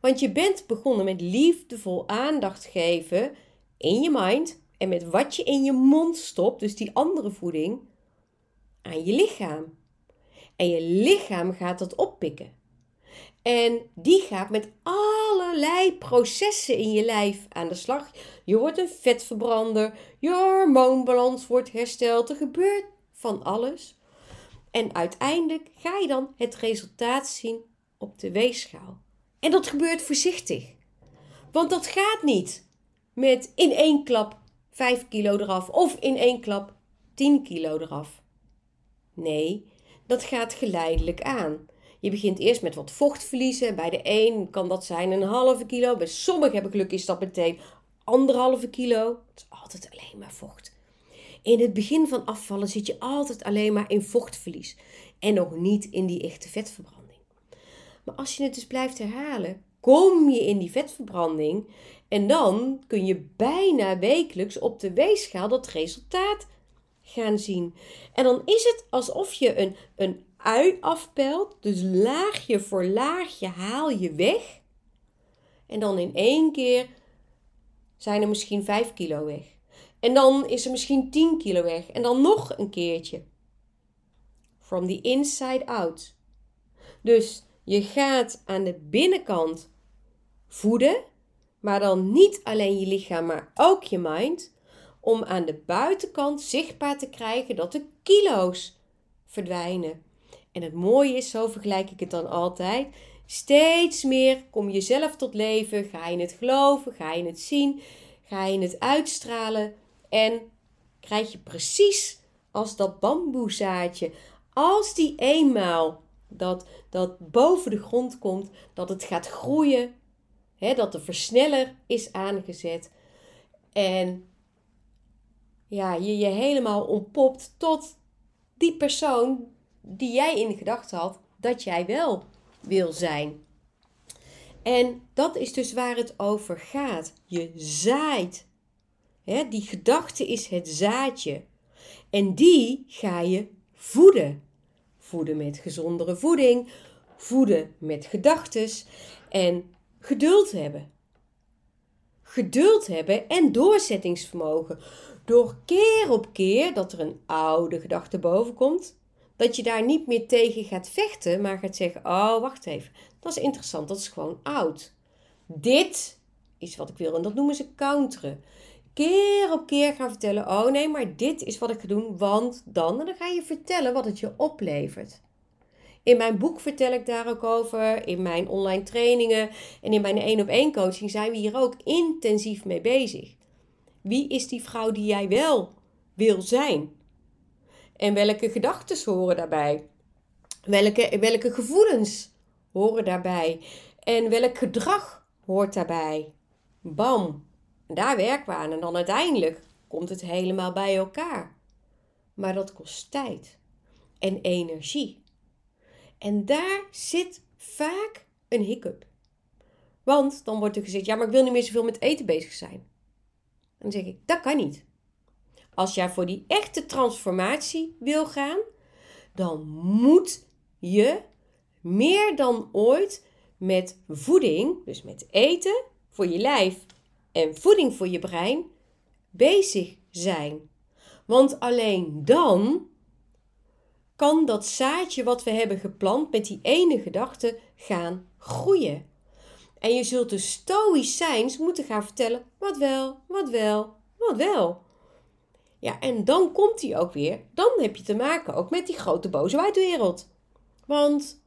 Want 0.01 0.21
je 0.21 0.33
bent 0.33 0.67
begonnen 0.67 1.05
met 1.05 1.21
liefdevol 1.21 2.09
aandacht 2.09 2.65
geven 2.65 3.35
in 3.77 4.01
je 4.01 4.11
mind 4.11 4.61
en 4.79 4.89
met 4.89 5.05
wat 5.05 5.37
je 5.37 5.43
in 5.43 5.65
je 5.65 5.73
mond 5.73 6.17
stopt, 6.17 6.61
dus 6.61 6.77
die 6.77 6.91
andere 6.95 7.31
voeding, 7.31 7.81
aan 8.83 9.05
je 9.05 9.13
lichaam. 9.13 9.65
En 10.57 10.69
je 10.69 10.81
lichaam 10.81 11.53
gaat 11.53 11.79
dat 11.79 11.95
oppikken. 11.95 12.55
En 13.43 13.81
die 13.95 14.21
gaat 14.21 14.51
met 14.51 14.69
allerlei 15.47 15.93
processen 15.93 16.77
in 16.77 16.93
je 16.93 17.05
lijf 17.05 17.47
aan 17.49 17.69
de 17.69 17.75
slag. 17.75 18.11
Je 18.45 18.57
wordt 18.57 18.79
een 18.79 18.89
vetverbrander, 18.89 19.99
je 20.19 20.31
hormoonbalans 20.31 21.47
wordt 21.47 21.73
hersteld, 21.73 22.31
er 22.31 22.37
gebeurt 22.37 22.85
van 23.13 23.43
alles. 23.43 23.99
En 24.71 24.95
uiteindelijk 24.95 25.69
ga 25.77 25.99
je 25.99 26.07
dan 26.07 26.35
het 26.37 26.55
resultaat 26.55 27.29
zien 27.29 27.61
op 27.99 28.19
de 28.19 28.33
weegschaal. 28.33 29.01
En 29.41 29.51
dat 29.51 29.67
gebeurt 29.67 30.03
voorzichtig. 30.03 30.75
Want 31.53 31.71
dat 31.71 31.87
gaat 31.87 32.23
niet 32.23 32.69
met 33.13 33.53
in 33.55 33.73
één 33.73 34.05
klap 34.05 34.39
5 34.71 35.09
kilo 35.09 35.39
eraf 35.39 35.69
of 35.69 35.97
in 35.99 36.17
één 36.17 36.41
klap 36.41 36.75
10 37.15 37.43
kilo 37.43 37.79
eraf. 37.79 38.23
Nee, 39.15 39.67
dat 40.07 40.23
gaat 40.23 40.53
geleidelijk 40.53 41.23
aan. 41.23 41.67
Je 42.01 42.11
begint 42.11 42.39
eerst 42.39 42.63
met 42.63 42.75
wat 42.75 42.91
vocht 42.91 43.25
verliezen. 43.25 43.77
Bij 43.77 43.91
de 43.91 44.01
een 44.03 44.51
kan 44.51 44.69
dat 44.69 44.85
zijn 44.85 45.11
een 45.11 45.23
halve 45.23 45.67
kilo. 45.67 45.97
Bij 45.97 46.07
sommigen 46.07 46.55
hebben 46.55 46.71
geluk 46.71 46.93
is 46.93 47.07
dat 47.07 47.21
meteen 47.21 47.59
anderhalve 48.05 48.69
kilo. 48.69 49.07
Het 49.07 49.41
is 49.41 49.47
altijd 49.49 49.89
alleen 49.91 50.19
maar 50.19 50.33
vocht. 50.33 50.75
In 51.43 51.61
het 51.61 51.73
begin 51.73 52.09
van 52.09 52.25
afvallen 52.25 52.69
zit 52.69 52.87
je 52.87 52.99
altijd 52.99 53.45
alleen 53.45 53.73
maar 53.73 53.91
in 53.91 54.03
vochtverlies. 54.03 54.77
En 55.19 55.35
nog 55.35 55.57
niet 55.57 55.85
in 55.85 56.07
die 56.07 56.23
echte 56.23 56.49
vetverbranding. 56.49 57.19
Maar 58.05 58.15
als 58.15 58.37
je 58.37 58.43
het 58.43 58.55
dus 58.55 58.67
blijft 58.67 58.99
herhalen, 58.99 59.63
kom 59.81 60.31
je 60.31 60.47
in 60.47 60.59
die 60.59 60.71
vetverbranding. 60.71 61.67
En 62.09 62.27
dan 62.27 62.83
kun 62.87 63.07
je 63.07 63.27
bijna 63.37 63.99
wekelijks 63.99 64.59
op 64.59 64.81
de 64.81 64.93
weegschaal 64.93 65.49
dat 65.49 65.67
resultaat 65.67 66.47
gaan 67.03 67.39
zien. 67.39 67.75
En 68.13 68.25
dan 68.25 68.43
is 68.45 68.65
het 68.65 68.87
alsof 68.91 69.33
je 69.33 69.59
een, 69.59 69.77
een 69.97 70.25
ui 70.47 70.77
afpelt. 70.81 71.57
Dus 71.61 71.83
laagje 71.83 72.61
voor 72.61 72.85
laagje 72.85 73.47
haal 73.47 73.91
je 73.91 74.13
weg. 74.13 74.61
En 75.67 75.81
dan 75.81 75.99
in 75.99 76.15
één 76.15 76.53
keer 76.53 76.89
zijn 77.97 78.23
er 78.23 78.29
misschien 78.29 78.65
5 78.65 78.93
kilo 78.93 79.25
weg. 79.25 79.45
En 80.01 80.15
dan 80.15 80.49
is 80.49 80.65
er 80.65 80.71
misschien 80.71 81.11
10 81.11 81.39
kilo 81.39 81.63
weg. 81.63 81.91
En 81.91 82.03
dan 82.03 82.21
nog 82.21 82.59
een 82.59 82.71
keertje. 82.71 83.23
From 84.59 84.87
the 84.87 85.01
inside 85.01 85.67
out. 85.67 86.15
Dus 87.03 87.43
je 87.65 87.83
gaat 87.83 88.43
aan 88.45 88.65
de 88.65 88.75
binnenkant 88.75 89.71
voeden, 90.49 91.05
maar 91.61 91.81
dan 91.81 92.13
niet 92.13 92.41
alleen 92.45 92.79
je 92.79 92.87
lichaam, 92.87 93.27
maar 93.27 93.53
ook 93.55 93.83
je 93.83 93.99
mind, 93.99 94.55
om 95.01 95.25
aan 95.25 95.45
de 95.45 95.63
buitenkant 95.67 96.41
zichtbaar 96.41 96.99
te 96.99 97.09
krijgen 97.09 97.57
dat 97.57 97.73
de 97.73 97.87
kilo's 98.03 98.81
verdwijnen. 99.27 100.06
En 100.57 100.63
het 100.63 100.73
mooie 100.73 101.17
is, 101.17 101.31
zo 101.31 101.47
vergelijk 101.47 101.91
ik 101.91 102.01
het 102.01 102.11
dan 102.11 102.31
altijd, 102.31 102.87
steeds 103.27 104.05
meer 104.05 104.43
kom 104.51 104.71
je 104.71 104.81
zelf 104.81 105.17
tot 105.17 105.35
leven, 105.35 105.85
ga 105.85 106.09
je 106.09 106.19
het 106.19 106.33
geloven, 106.33 106.93
ga 106.93 107.13
je 107.13 107.25
het 107.25 107.41
zien, 107.41 107.81
ga 108.25 108.47
je 108.47 108.59
het 108.59 108.81
uitstralen 108.81 109.75
en 110.09 110.41
krijg 111.01 111.33
je 111.33 111.39
precies 111.39 112.19
als 112.51 112.77
dat 112.77 113.01
bamboezaadje, 113.01 114.13
als 114.53 114.95
die 114.95 115.15
eenmaal 115.17 116.03
dat, 116.29 116.67
dat 116.91 117.31
boven 117.31 117.71
de 117.71 117.83
grond 117.83 118.19
komt, 118.19 118.51
dat 118.75 118.89
het 118.89 119.05
gaat 119.05 119.27
groeien, 119.29 119.95
hè, 120.55 120.75
dat 120.75 120.93
de 120.93 121.01
versneller 121.01 121.75
is 121.87 122.13
aangezet 122.13 122.91
en 123.73 124.29
ja, 125.69 125.95
je 125.95 126.19
je 126.19 126.27
helemaal 126.27 126.85
ontpopt 126.85 127.55
tot 127.57 127.97
die 128.55 128.77
persoon 128.77 129.55
die 129.89 130.13
jij 130.13 130.41
in 130.41 130.57
gedachten 130.57 130.99
had 130.99 131.21
dat 131.37 131.63
jij 131.63 131.87
wel 131.87 132.25
wil 132.61 132.93
zijn. 132.93 133.45
En 134.63 135.03
dat 135.15 135.37
is 135.37 135.53
dus 135.53 135.73
waar 135.73 135.97
het 135.97 136.15
over 136.17 136.59
gaat. 136.59 137.13
Je 137.25 137.53
zaait. 137.55 138.47
die 139.25 139.63
gedachte 139.63 140.27
is 140.27 140.47
het 140.47 140.69
zaadje. 140.69 141.43
En 142.11 142.35
die 142.35 142.85
ga 142.89 143.21
je 143.21 143.49
voeden. 143.75 144.43
Voeden 144.99 145.37
met 145.37 145.59
gezondere 145.59 146.17
voeding, 146.17 146.69
voeden 147.17 147.75
met 147.79 148.07
gedachtes 148.07 148.87
en 149.29 149.75
geduld 149.99 150.51
hebben. 150.51 150.93
Geduld 152.23 152.87
hebben 152.87 153.29
en 153.29 153.53
doorzettingsvermogen. 153.53 154.79
Door 155.25 155.57
keer 155.65 156.07
op 156.11 156.29
keer 156.33 156.75
dat 156.75 156.93
er 156.93 157.01
een 157.01 157.21
oude 157.27 157.81
gedachte 157.81 158.19
boven 158.19 158.55
komt, 158.55 158.97
dat 159.37 159.57
je 159.57 159.63
daar 159.63 159.85
niet 159.85 160.07
meer 160.07 160.29
tegen 160.29 160.65
gaat 160.65 160.89
vechten, 160.89 161.41
maar 161.41 161.59
gaat 161.59 161.77
zeggen: 161.77 162.01
Oh, 162.05 162.41
wacht 162.41 162.67
even, 162.67 162.93
dat 163.21 163.37
is 163.37 163.43
interessant, 163.43 163.89
dat 163.89 163.99
is 163.99 164.09
gewoon 164.09 164.41
oud. 164.43 164.95
Dit 165.47 166.19
is 166.59 166.77
wat 166.77 166.91
ik 166.91 166.97
wil 166.97 167.17
en 167.17 167.23
dat 167.23 167.35
noemen 167.35 167.55
ze 167.55 167.75
counteren. 167.75 168.45
Keer 168.93 169.53
op 169.53 169.67
keer 169.67 169.93
gaan 169.93 170.11
vertellen: 170.11 170.49
Oh 170.49 170.71
nee, 170.71 170.89
maar 170.89 171.17
dit 171.17 171.43
is 171.43 171.59
wat 171.59 171.71
ik 171.71 171.81
ga 171.81 171.87
doen, 171.87 172.17
want 172.17 172.63
dan. 172.65 173.01
En 173.01 173.07
dan 173.07 173.15
ga 173.15 173.27
je 173.27 173.43
vertellen 173.43 173.93
wat 173.93 174.05
het 174.05 174.19
je 174.19 174.33
oplevert. 174.37 175.21
In 176.03 176.17
mijn 176.17 176.39
boek 176.39 176.61
vertel 176.61 176.93
ik 176.93 177.07
daar 177.07 177.29
ook 177.29 177.45
over. 177.45 178.07
In 178.07 178.23
mijn 178.23 178.49
online 178.49 178.83
trainingen 178.83 179.51
en 179.83 179.93
in 179.93 180.01
mijn 180.01 180.19
één 180.19 180.41
op 180.41 180.49
één 180.49 180.73
coaching 180.73 181.11
zijn 181.11 181.31
we 181.31 181.37
hier 181.37 181.57
ook 181.57 181.75
intensief 181.85 182.65
mee 182.65 182.81
bezig. 182.81 183.35
Wie 184.01 184.29
is 184.29 184.49
die 184.49 184.63
vrouw 184.63 184.91
die 184.91 185.05
jij 185.05 185.29
wel 185.29 185.73
wil 186.15 186.43
zijn? 186.43 186.91
En 187.97 188.15
welke 188.15 188.51
gedachten 188.51 189.13
horen 189.15 189.37
daarbij? 189.37 189.87
Welke, 190.65 191.19
welke 191.21 191.53
gevoelens 191.53 192.31
horen 192.73 193.05
daarbij? 193.05 193.61
En 193.99 194.31
welk 194.31 194.59
gedrag 194.59 195.27
hoort 195.45 195.75
daarbij? 195.75 196.33
Bam, 196.81 197.47
daar 197.87 198.17
werken 198.17 198.47
we 198.47 198.55
aan. 198.55 198.73
En 198.73 198.81
dan 198.81 198.97
uiteindelijk 198.97 199.61
komt 199.89 200.09
het 200.09 200.21
helemaal 200.21 200.73
bij 200.73 200.97
elkaar. 200.97 201.57
Maar 202.35 202.55
dat 202.55 202.73
kost 202.73 203.11
tijd 203.11 203.59
en 204.19 204.41
energie. 204.41 205.23
En 206.19 206.45
daar 206.45 206.81
zit 206.91 207.43
vaak 207.57 208.27
een 208.49 208.63
hiccup. 208.63 209.07
Want 210.03 210.45
dan 210.45 210.59
wordt 210.59 210.77
er 210.77 210.83
gezegd: 210.83 211.07
ja, 211.07 211.15
maar 211.15 211.27
ik 211.27 211.33
wil 211.33 211.43
niet 211.43 211.53
meer 211.53 211.63
zoveel 211.63 211.85
met 211.85 212.01
eten 212.01 212.27
bezig 212.27 212.53
zijn. 212.53 212.87
Dan 213.79 213.93
zeg 213.93 214.05
ik: 214.05 214.17
dat 214.27 214.41
kan 214.41 214.57
niet. 214.57 214.86
Als 215.77 215.95
jij 215.95 216.11
voor 216.11 216.27
die 216.27 216.45
echte 216.47 216.87
transformatie 216.87 217.97
wil 218.01 218.27
gaan, 218.27 218.59
dan 219.35 219.69
moet 219.83 220.47
je 220.79 221.21
meer 221.81 222.37
dan 222.37 222.69
ooit 222.73 223.27
met 223.57 224.01
voeding, 224.09 224.85
dus 224.85 225.03
met 225.03 225.27
eten 225.31 225.85
voor 226.11 226.27
je 226.27 226.39
lijf 226.39 226.77
en 227.33 227.57
voeding 227.57 227.95
voor 227.95 228.09
je 228.09 228.19
brein, 228.19 228.65
bezig 229.31 229.97
zijn. 230.11 230.71
Want 231.27 231.61
alleen 231.61 232.25
dan 232.25 232.87
kan 234.17 234.47
dat 234.47 234.67
zaadje 234.67 235.25
wat 235.25 235.43
we 235.43 235.51
hebben 235.51 235.79
geplant 235.79 236.31
met 236.31 236.47
die 236.47 236.59
ene 236.63 237.01
gedachte 237.01 237.59
gaan 237.75 238.29
groeien. 238.39 239.07
En 239.79 239.95
je 239.95 240.05
zult 240.05 240.31
de 240.31 240.39
stoïcijns 240.39 241.59
moeten 241.59 241.85
gaan 241.85 242.05
vertellen 242.05 242.45
wat 242.59 242.77
wel, 242.77 243.19
wat 243.29 243.49
wel, 243.49 243.95
wat 244.19 244.37
wel. 244.37 244.85
Ja, 245.79 246.01
en 246.01 246.25
dan 246.25 246.53
komt 246.53 246.83
hij 246.83 246.99
ook 246.99 247.13
weer. 247.13 247.41
Dan 247.55 247.73
heb 247.77 247.97
je 247.97 248.03
te 248.03 248.15
maken 248.15 248.55
ook 248.55 248.71
met 248.71 248.87
die 248.87 248.99
grote 248.99 249.29
boze 249.29 249.57
buitenwereld. 249.57 250.29
Want 250.87 251.43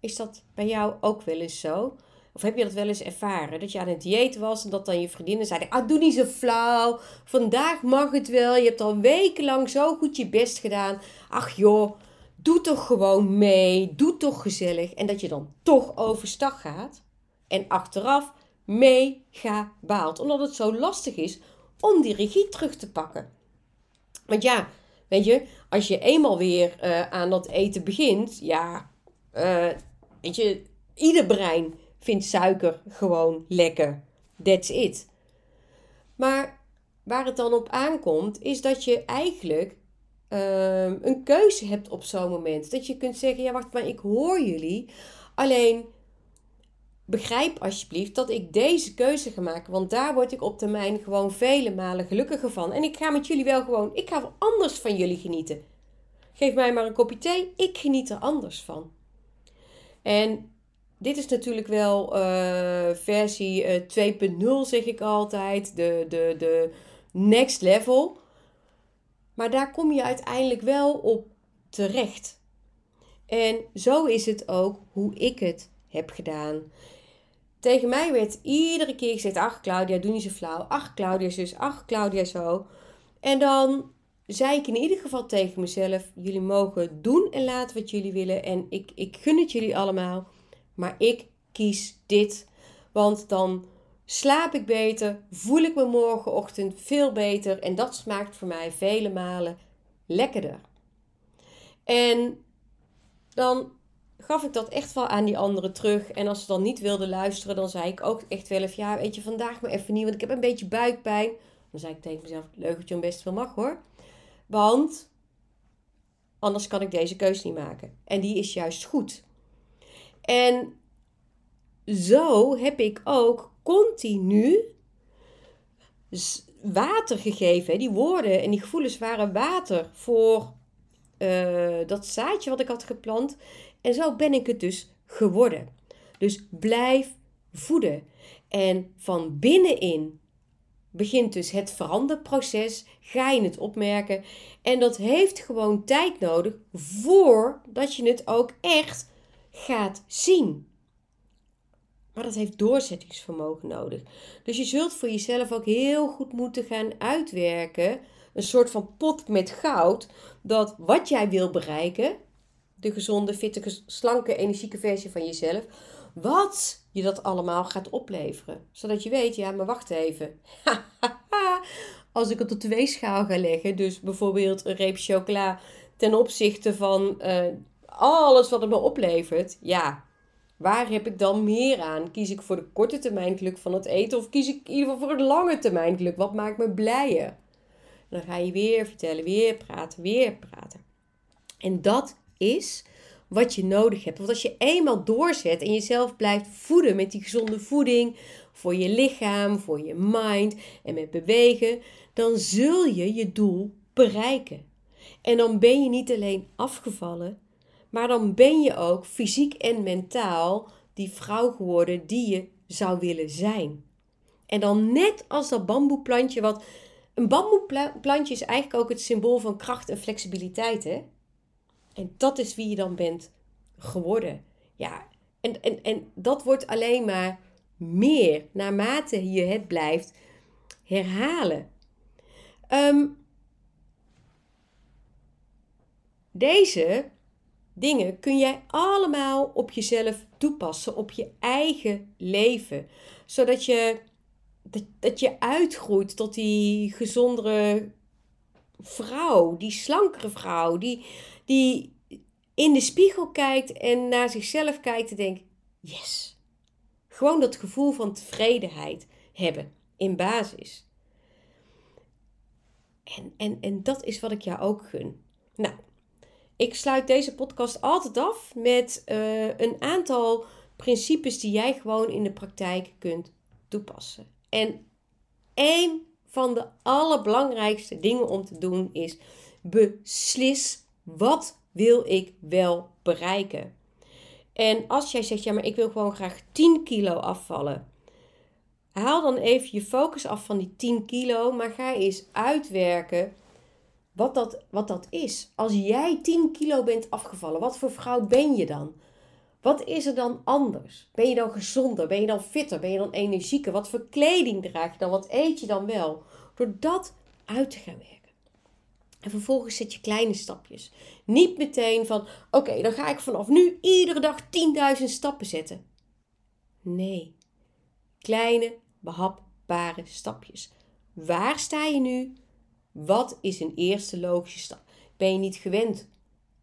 is 0.00 0.16
dat 0.16 0.44
bij 0.54 0.66
jou 0.66 0.94
ook 1.00 1.22
wel 1.22 1.40
eens 1.40 1.60
zo? 1.60 1.96
Of 2.32 2.42
heb 2.42 2.56
je 2.56 2.64
dat 2.64 2.72
wel 2.72 2.88
eens 2.88 3.02
ervaren? 3.02 3.60
Dat 3.60 3.72
je 3.72 3.80
aan 3.80 3.88
het 3.88 4.02
dieet 4.02 4.36
was 4.36 4.64
en 4.64 4.70
dat 4.70 4.86
dan 4.86 5.00
je 5.00 5.08
vriendinnen 5.08 5.46
zeiden: 5.46 5.70
Ah, 5.70 5.88
doe 5.88 5.98
niet 5.98 6.14
zo 6.14 6.24
flauw. 6.24 6.98
Vandaag 7.24 7.82
mag 7.82 8.10
het 8.10 8.28
wel. 8.28 8.56
Je 8.56 8.64
hebt 8.64 8.80
al 8.80 8.98
wekenlang 8.98 9.70
zo 9.70 9.94
goed 9.94 10.16
je 10.16 10.28
best 10.28 10.58
gedaan. 10.58 11.00
Ach 11.28 11.56
joh, 11.56 11.98
doe 12.36 12.60
toch 12.60 12.86
gewoon 12.86 13.38
mee. 13.38 13.94
Doe 13.94 14.16
toch 14.16 14.42
gezellig. 14.42 14.94
En 14.94 15.06
dat 15.06 15.20
je 15.20 15.28
dan 15.28 15.52
toch 15.62 15.96
overstag 15.96 16.60
gaat. 16.60 17.02
En 17.48 17.64
achteraf 17.68 18.32
mega 18.64 19.72
baalt. 19.80 20.20
Omdat 20.20 20.40
het 20.40 20.54
zo 20.54 20.74
lastig 20.74 21.16
is 21.16 21.40
om 21.80 22.02
die 22.02 22.14
regie 22.14 22.48
terug 22.48 22.76
te 22.76 22.90
pakken. 22.90 23.30
Want 24.26 24.42
ja, 24.42 24.68
weet 25.08 25.24
je, 25.24 25.42
als 25.68 25.88
je 25.88 25.98
eenmaal 25.98 26.38
weer 26.38 26.76
uh, 26.84 27.10
aan 27.10 27.30
dat 27.30 27.48
eten 27.48 27.84
begint, 27.84 28.38
ja, 28.38 28.90
uh, 29.34 29.70
weet 30.20 30.36
je, 30.36 30.62
ieder 30.94 31.26
brein 31.26 31.74
vindt 31.98 32.24
suiker 32.24 32.82
gewoon 32.88 33.44
lekker. 33.48 34.02
That's 34.42 34.68
it. 34.68 35.08
Maar 36.16 36.60
waar 37.02 37.24
het 37.24 37.36
dan 37.36 37.52
op 37.52 37.68
aankomt, 37.68 38.42
is 38.42 38.60
dat 38.60 38.84
je 38.84 39.04
eigenlijk 39.04 39.76
uh, 40.28 40.84
een 40.84 41.20
keuze 41.24 41.66
hebt 41.66 41.88
op 41.88 42.02
zo'n 42.02 42.30
moment. 42.30 42.70
Dat 42.70 42.86
je 42.86 42.96
kunt 42.96 43.16
zeggen: 43.16 43.44
ja, 43.44 43.52
wacht, 43.52 43.72
maar 43.72 43.86
ik 43.86 43.98
hoor 43.98 44.40
jullie. 44.40 44.88
Alleen 45.34 45.84
begrijp 47.06 47.62
alsjeblieft 47.62 48.14
dat 48.14 48.30
ik 48.30 48.52
deze 48.52 48.94
keuze 48.94 49.30
ga 49.30 49.40
maken. 49.40 49.72
Want 49.72 49.90
daar 49.90 50.14
word 50.14 50.32
ik 50.32 50.42
op 50.42 50.58
termijn 50.58 50.98
gewoon 50.98 51.32
vele 51.32 51.74
malen 51.74 52.06
gelukkiger 52.06 52.50
van. 52.50 52.72
En 52.72 52.82
ik 52.82 52.96
ga 52.96 53.10
met 53.10 53.26
jullie 53.26 53.44
wel 53.44 53.64
gewoon, 53.64 53.90
ik 53.94 54.08
ga 54.08 54.32
anders 54.38 54.78
van 54.78 54.96
jullie 54.96 55.18
genieten. 55.18 55.64
Geef 56.32 56.54
mij 56.54 56.72
maar 56.72 56.86
een 56.86 56.92
kopje 56.92 57.18
thee, 57.18 57.52
ik 57.56 57.78
geniet 57.78 58.10
er 58.10 58.16
anders 58.18 58.60
van. 58.62 58.90
En 60.02 60.50
dit 60.98 61.16
is 61.16 61.26
natuurlijk 61.26 61.66
wel 61.66 62.16
uh, 62.16 62.90
versie 62.94 63.62
uh, 63.62 64.06
eh, 64.06 64.14
2.0, 64.64 64.68
zeg 64.68 64.84
ik 64.84 65.00
altijd. 65.00 65.76
De, 65.76 66.06
de, 66.08 66.34
de 66.38 66.70
next 67.12 67.60
level. 67.60 68.18
Maar 69.34 69.50
daar 69.50 69.70
kom 69.70 69.92
je 69.92 70.02
uiteindelijk 70.02 70.60
wel 70.60 70.92
op 70.92 71.26
terecht. 71.68 72.40
En 73.26 73.56
zo 73.74 74.04
is 74.04 74.26
het 74.26 74.48
ook 74.48 74.80
hoe 74.92 75.14
ik 75.14 75.38
het 75.38 75.70
heb 75.88 76.10
gedaan. 76.10 76.62
Tegen 77.66 77.88
mij 77.88 78.12
werd 78.12 78.38
iedere 78.42 78.94
keer 78.94 79.12
gezegd: 79.12 79.36
Ach, 79.36 79.60
Claudia, 79.60 79.98
doe 79.98 80.12
niet 80.12 80.22
zo 80.22 80.28
flauw. 80.28 80.58
Ach, 80.58 80.94
Claudia, 80.94 81.30
zus. 81.30 81.56
Ach, 81.56 81.84
Claudia, 81.84 82.24
zo. 82.24 82.66
En 83.20 83.38
dan 83.38 83.90
zei 84.26 84.58
ik 84.58 84.66
in 84.66 84.76
ieder 84.76 84.98
geval 84.98 85.26
tegen 85.26 85.60
mezelf: 85.60 86.04
Jullie 86.14 86.40
mogen 86.40 87.02
doen 87.02 87.28
en 87.30 87.44
laten 87.44 87.76
wat 87.76 87.90
jullie 87.90 88.12
willen. 88.12 88.42
En 88.42 88.66
ik, 88.68 88.90
ik 88.94 89.16
gun 89.20 89.38
het 89.38 89.52
jullie 89.52 89.76
allemaal. 89.76 90.28
Maar 90.74 90.94
ik 90.98 91.26
kies 91.52 91.98
dit. 92.06 92.48
Want 92.92 93.28
dan 93.28 93.64
slaap 94.04 94.54
ik 94.54 94.66
beter, 94.66 95.22
voel 95.30 95.62
ik 95.62 95.74
me 95.74 95.84
morgenochtend 95.84 96.80
veel 96.80 97.12
beter. 97.12 97.58
En 97.58 97.74
dat 97.74 97.94
smaakt 97.94 98.36
voor 98.36 98.48
mij 98.48 98.72
vele 98.72 99.10
malen 99.10 99.58
lekkerder. 100.06 100.60
En 101.84 102.44
dan 103.34 103.72
gaf 104.18 104.42
ik 104.42 104.52
dat 104.52 104.68
echt 104.68 104.92
wel 104.92 105.06
aan 105.06 105.24
die 105.24 105.38
anderen 105.38 105.72
terug. 105.72 106.10
En 106.10 106.28
als 106.28 106.40
ze 106.40 106.46
dan 106.46 106.62
niet 106.62 106.80
wilden 106.80 107.08
luisteren, 107.08 107.56
dan 107.56 107.68
zei 107.68 107.88
ik 107.88 108.04
ook 108.04 108.22
echt 108.28 108.48
wel 108.48 108.62
even: 108.62 108.82
Ja, 108.82 108.98
weet 108.98 109.14
je, 109.14 109.22
vandaag 109.22 109.60
maar 109.60 109.70
even 109.70 109.94
niet, 109.94 110.02
want 110.02 110.14
ik 110.14 110.20
heb 110.20 110.30
een 110.30 110.40
beetje 110.40 110.66
buikpijn. 110.66 111.30
Dan 111.70 111.80
zei 111.80 111.92
ik 111.92 112.02
tegen 112.02 112.22
mezelf: 112.22 112.44
Leuk 112.54 112.88
hem 112.88 113.00
best 113.00 113.22
wel 113.22 113.34
mag 113.34 113.54
hoor. 113.54 113.80
Want 114.46 115.08
anders 116.38 116.66
kan 116.66 116.80
ik 116.80 116.90
deze 116.90 117.16
keuze 117.16 117.46
niet 117.46 117.56
maken. 117.56 117.98
En 118.04 118.20
die 118.20 118.38
is 118.38 118.52
juist 118.52 118.84
goed. 118.84 119.24
En 120.20 120.80
zo 121.86 122.56
heb 122.56 122.80
ik 122.80 123.00
ook 123.04 123.52
continu 123.62 124.58
water 126.62 127.18
gegeven. 127.18 127.78
Die 127.78 127.90
woorden 127.90 128.42
en 128.42 128.50
die 128.50 128.60
gevoelens 128.60 128.98
waren 128.98 129.32
water 129.32 129.88
voor 129.92 130.52
uh, 131.18 131.78
dat 131.86 132.06
zaadje 132.06 132.50
wat 132.50 132.60
ik 132.60 132.68
had 132.68 132.84
geplant. 132.84 133.36
En 133.86 133.94
zo 133.94 134.16
ben 134.16 134.32
ik 134.32 134.46
het 134.46 134.60
dus 134.60 134.92
geworden. 135.06 135.68
Dus 136.18 136.46
blijf 136.50 137.08
voeden. 137.52 138.06
En 138.48 138.94
van 138.96 139.38
binnenin 139.38 140.20
begint 140.90 141.32
dus 141.32 141.50
het 141.50 141.70
veranderproces. 141.70 142.84
Ga 143.00 143.30
je 143.30 143.42
het 143.42 143.58
opmerken. 143.58 144.24
En 144.62 144.80
dat 144.80 144.96
heeft 144.96 145.38
gewoon 145.38 145.84
tijd 145.84 146.20
nodig 146.20 146.54
voordat 146.72 147.94
je 147.94 148.08
het 148.08 148.26
ook 148.26 148.52
echt 148.60 149.10
gaat 149.50 150.04
zien. 150.06 150.68
Maar 152.14 152.24
dat 152.24 152.34
heeft 152.34 152.58
doorzettingsvermogen 152.58 153.68
nodig. 153.68 154.02
Dus 154.44 154.56
je 154.56 154.64
zult 154.64 154.92
voor 154.92 155.10
jezelf 155.10 155.52
ook 155.52 155.64
heel 155.64 156.08
goed 156.08 156.32
moeten 156.32 156.64
gaan 156.64 156.90
uitwerken. 156.98 158.00
Een 158.34 158.42
soort 158.42 158.70
van 158.70 158.96
pot 158.96 159.28
met 159.28 159.50
goud. 159.50 160.08
Dat 160.42 160.74
wat 160.78 161.08
jij 161.08 161.28
wil 161.28 161.50
bereiken, 161.50 162.16
de 162.80 162.92
gezonde, 162.92 163.34
fitte, 163.34 163.80
slanke, 163.86 164.36
energieke 164.36 164.78
versie 164.78 165.10
van 165.10 165.24
jezelf. 165.24 165.64
Wat 166.14 166.80
je 166.90 167.02
dat 167.02 167.22
allemaal 167.22 167.64
gaat 167.64 167.90
opleveren. 167.90 168.68
Zodat 168.72 169.02
je 169.02 169.10
weet, 169.10 169.36
ja, 169.36 169.50
maar 169.50 169.66
wacht 169.66 169.90
even. 169.90 170.40
Als 172.12 172.30
ik 172.30 172.38
het 172.38 172.52
op 172.52 172.60
de 172.60 172.68
weegschaal 172.68 173.24
ga 173.24 173.38
leggen, 173.38 173.76
dus 173.76 174.00
bijvoorbeeld 174.00 174.64
een 174.64 174.76
reep 174.76 174.96
chocola 174.98 175.60
ten 175.96 176.14
opzichte 176.14 176.74
van 176.74 177.14
uh, 177.18 177.46
alles 177.86 178.50
wat 178.50 178.60
het 178.60 178.70
me 178.70 178.76
oplevert. 178.76 179.58
Ja, 179.60 180.04
waar 180.56 180.90
heb 180.90 181.06
ik 181.06 181.18
dan 181.18 181.44
meer 181.44 181.80
aan? 181.80 182.10
Kies 182.10 182.30
ik 182.30 182.42
voor 182.42 182.56
de 182.56 182.68
korte 182.72 182.98
termijn 182.98 183.38
geluk 183.38 183.58
van 183.58 183.72
het 183.72 183.86
eten 183.86 184.18
of 184.18 184.28
kies 184.28 184.48
ik 184.48 184.68
in 184.68 184.74
ieder 184.74 184.92
geval 184.92 185.08
voor 185.08 185.16
het 185.16 185.26
lange 185.26 185.58
termijn 185.58 185.96
geluk? 185.96 186.16
Wat 186.16 186.34
maakt 186.34 186.58
me 186.58 186.70
blijer? 186.70 187.36
dan 188.08 188.22
ga 188.22 188.36
je 188.36 188.52
weer 188.52 188.86
vertellen, 188.86 189.24
weer 189.24 189.54
praten, 189.54 190.02
weer 190.02 190.32
praten. 190.32 190.84
En 191.58 191.82
dat 191.82 192.16
is 192.38 192.84
wat 193.28 193.54
je 193.54 193.64
nodig 193.64 194.04
hebt. 194.04 194.18
Want 194.18 194.30
als 194.30 194.42
je 194.42 194.54
eenmaal 194.58 195.04
doorzet 195.04 195.62
en 195.62 195.72
jezelf 195.72 196.16
blijft 196.16 196.48
voeden 196.48 196.96
met 196.96 197.10
die 197.10 197.22
gezonde 197.22 197.60
voeding 197.60 198.16
voor 198.52 198.74
je 198.74 198.88
lichaam, 198.88 199.58
voor 199.58 199.80
je 199.86 199.94
mind 199.94 200.54
en 200.82 200.94
met 200.94 201.10
bewegen, 201.10 201.80
dan 202.12 202.38
zul 202.38 202.84
je 202.84 203.14
je 203.14 203.32
doel 203.32 203.74
bereiken. 203.92 204.64
En 205.22 205.36
dan 205.36 205.58
ben 205.58 205.82
je 205.82 205.88
niet 205.88 206.12
alleen 206.12 206.46
afgevallen, 206.56 207.38
maar 207.90 208.08
dan 208.08 208.34
ben 208.34 208.60
je 208.60 208.76
ook 208.76 209.06
fysiek 209.06 209.54
en 209.54 209.82
mentaal 209.82 210.70
die 210.94 211.10
vrouw 211.10 211.50
geworden 211.50 212.06
die 212.06 212.30
je 212.30 212.48
zou 212.66 212.98
willen 212.98 213.30
zijn. 213.30 213.84
En 214.46 214.60
dan 214.60 214.92
net 214.92 215.24
als 215.28 215.48
dat 215.48 215.66
bamboeplantje, 215.66 216.40
wat 216.40 216.64
een 217.14 217.28
bamboeplantje 217.28 218.34
is 218.34 218.42
eigenlijk 218.42 218.82
ook 218.82 218.88
het 218.88 219.00
symbool 219.00 219.38
van 219.38 219.56
kracht 219.56 219.88
en 219.88 219.98
flexibiliteit, 219.98 220.84
hè? 220.84 221.02
En 221.96 222.14
dat 222.16 222.38
is 222.38 222.54
wie 222.54 222.68
je 222.68 222.76
dan 222.76 222.94
bent 222.94 223.30
geworden. 223.78 224.44
Ja, 224.76 225.06
en, 225.40 225.62
en, 225.62 225.82
en 225.82 226.10
dat 226.14 226.42
wordt 226.42 226.66
alleen 226.66 227.04
maar 227.04 227.40
meer 227.76 228.44
naarmate 228.52 229.30
je 229.30 229.42
het 229.42 229.68
blijft 229.68 230.12
herhalen. 230.84 231.70
Ehm, 232.68 233.06
deze 236.30 237.10
dingen 237.72 238.20
kun 238.20 238.38
jij 238.38 238.62
allemaal 238.66 239.50
op 239.54 239.70
jezelf 239.70 240.26
toepassen, 240.38 240.96
op 240.96 241.10
je 241.10 241.30
eigen 241.38 242.14
leven. 242.16 242.88
Zodat 243.26 243.64
je, 243.64 244.00
dat, 244.62 244.84
dat 245.00 245.20
je 245.20 245.40
uitgroeit 245.40 246.16
tot 246.16 246.34
die 246.34 246.92
gezondere 246.92 247.90
vrouw, 248.78 249.56
die 249.56 249.70
slankere 249.70 250.30
vrouw, 250.30 250.78
die, 250.78 251.04
die 251.46 251.96
in 252.54 252.72
de 252.72 252.80
spiegel 252.80 253.30
kijkt 253.30 253.72
en 253.72 254.08
naar 254.08 254.30
zichzelf 254.30 254.80
kijkt 254.80 255.10
en 255.10 255.16
denkt: 255.16 255.42
yes. 255.80 256.38
Gewoon 257.08 257.40
dat 257.40 257.56
gevoel 257.56 257.92
van 257.92 258.14
tevredenheid 258.14 259.06
hebben 259.32 259.72
in 259.96 260.16
basis. 260.16 260.86
En, 263.04 263.32
en, 263.36 263.58
en 263.60 263.82
dat 263.82 264.04
is 264.04 264.20
wat 264.20 264.30
ik 264.30 264.42
jou 264.42 264.60
ook 264.60 264.88
gun. 264.88 265.24
Nou, 265.54 265.74
ik 266.56 266.74
sluit 266.74 267.06
deze 267.06 267.34
podcast 267.34 267.80
altijd 267.80 268.18
af 268.18 268.54
met 268.54 269.02
uh, 269.06 269.58
een 269.58 269.76
aantal 269.78 270.44
principes 270.76 271.40
die 271.40 271.50
jij 271.50 271.74
gewoon 271.74 272.10
in 272.10 272.22
de 272.22 272.32
praktijk 272.32 272.92
kunt 272.98 273.32
toepassen. 273.68 274.26
En 274.48 274.86
één 275.54 276.06
van 276.24 276.54
de 276.54 276.66
allerbelangrijkste 276.82 278.00
dingen 278.00 278.28
om 278.28 278.44
te 278.44 278.58
doen 278.58 278.88
is 278.92 279.18
beslis 279.60 280.85
wat 281.06 281.58
wil 281.72 282.02
ik 282.06 282.34
wel 282.40 282.88
bereiken. 283.02 283.74
En 284.52 284.84
als 284.88 285.12
jij 285.12 285.22
zegt, 285.22 285.42
ja, 285.42 285.52
maar 285.52 285.64
ik 285.64 285.76
wil 285.76 285.90
gewoon 285.90 286.14
graag 286.14 286.40
10 286.52 286.84
kilo 286.84 287.12
afvallen. 287.12 287.90
Haal 288.92 289.22
dan 289.22 289.36
even 289.36 289.68
je 289.72 289.82
focus 289.82 290.26
af 290.26 290.44
van 290.44 290.58
die 290.58 290.74
10 290.76 291.04
kilo, 291.04 291.52
maar 291.52 291.70
ga 291.70 291.94
eens 291.94 292.24
uitwerken 292.32 293.32
wat 294.12 294.34
dat, 294.34 294.64
wat 294.70 294.88
dat 294.88 295.06
is. 295.10 295.52
Als 295.54 295.72
jij 295.72 296.18
10 296.22 296.52
kilo 296.52 296.82
bent 296.82 297.10
afgevallen, 297.10 297.60
wat 297.60 297.78
voor 297.78 297.90
vrouw 297.90 298.20
ben 298.26 298.56
je 298.56 298.66
dan? 298.66 298.94
Wat 299.60 299.84
is 299.84 300.06
er 300.06 300.14
dan 300.14 300.40
anders? 300.44 301.08
Ben 301.14 301.28
je 301.28 301.34
dan 301.34 301.50
gezonder? 301.50 302.06
Ben 302.06 302.20
je 302.20 302.26
dan 302.26 302.42
fitter? 302.42 302.80
Ben 302.80 302.90
je 302.90 302.98
dan 302.98 303.10
energieker? 303.10 303.72
Wat 303.72 303.88
voor 303.88 304.06
kleding 304.10 304.62
draag 304.62 304.92
je 304.92 304.98
dan? 304.98 305.10
Wat 305.10 305.26
eet 305.30 305.60
je 305.60 305.66
dan 305.66 305.86
wel? 305.86 306.22
Door 306.54 306.74
dat 306.78 307.14
uit 307.44 307.70
te 307.70 307.78
gaan 307.78 307.98
werken. 307.98 308.25
En 309.20 309.30
vervolgens 309.30 309.76
zet 309.76 309.92
je 309.92 310.00
kleine 310.00 310.34
stapjes. 310.34 310.92
Niet 311.24 311.58
meteen 311.58 312.06
van, 312.06 312.26
oké, 312.50 312.82
dan 312.82 312.92
ga 312.92 313.08
ik 313.08 313.20
vanaf 313.20 313.48
nu 313.48 313.78
iedere 313.80 314.20
dag 314.20 314.40
10.000 314.98 315.04
stappen 315.04 315.46
zetten. 315.46 315.86
Nee, 316.80 317.36
kleine, 318.18 318.74
behapbare 318.98 320.02
stapjes. 320.04 320.70
Waar 321.12 321.58
sta 321.58 321.84
je 321.84 322.00
nu? 322.00 322.32
Wat 322.92 323.38
is 323.40 323.60
een 323.60 323.72
eerste 323.74 324.20
logische 324.20 324.58
stap? 324.58 324.82
Ben 325.16 325.32
je 325.32 325.38
niet 325.38 325.56
gewend 325.56 326.08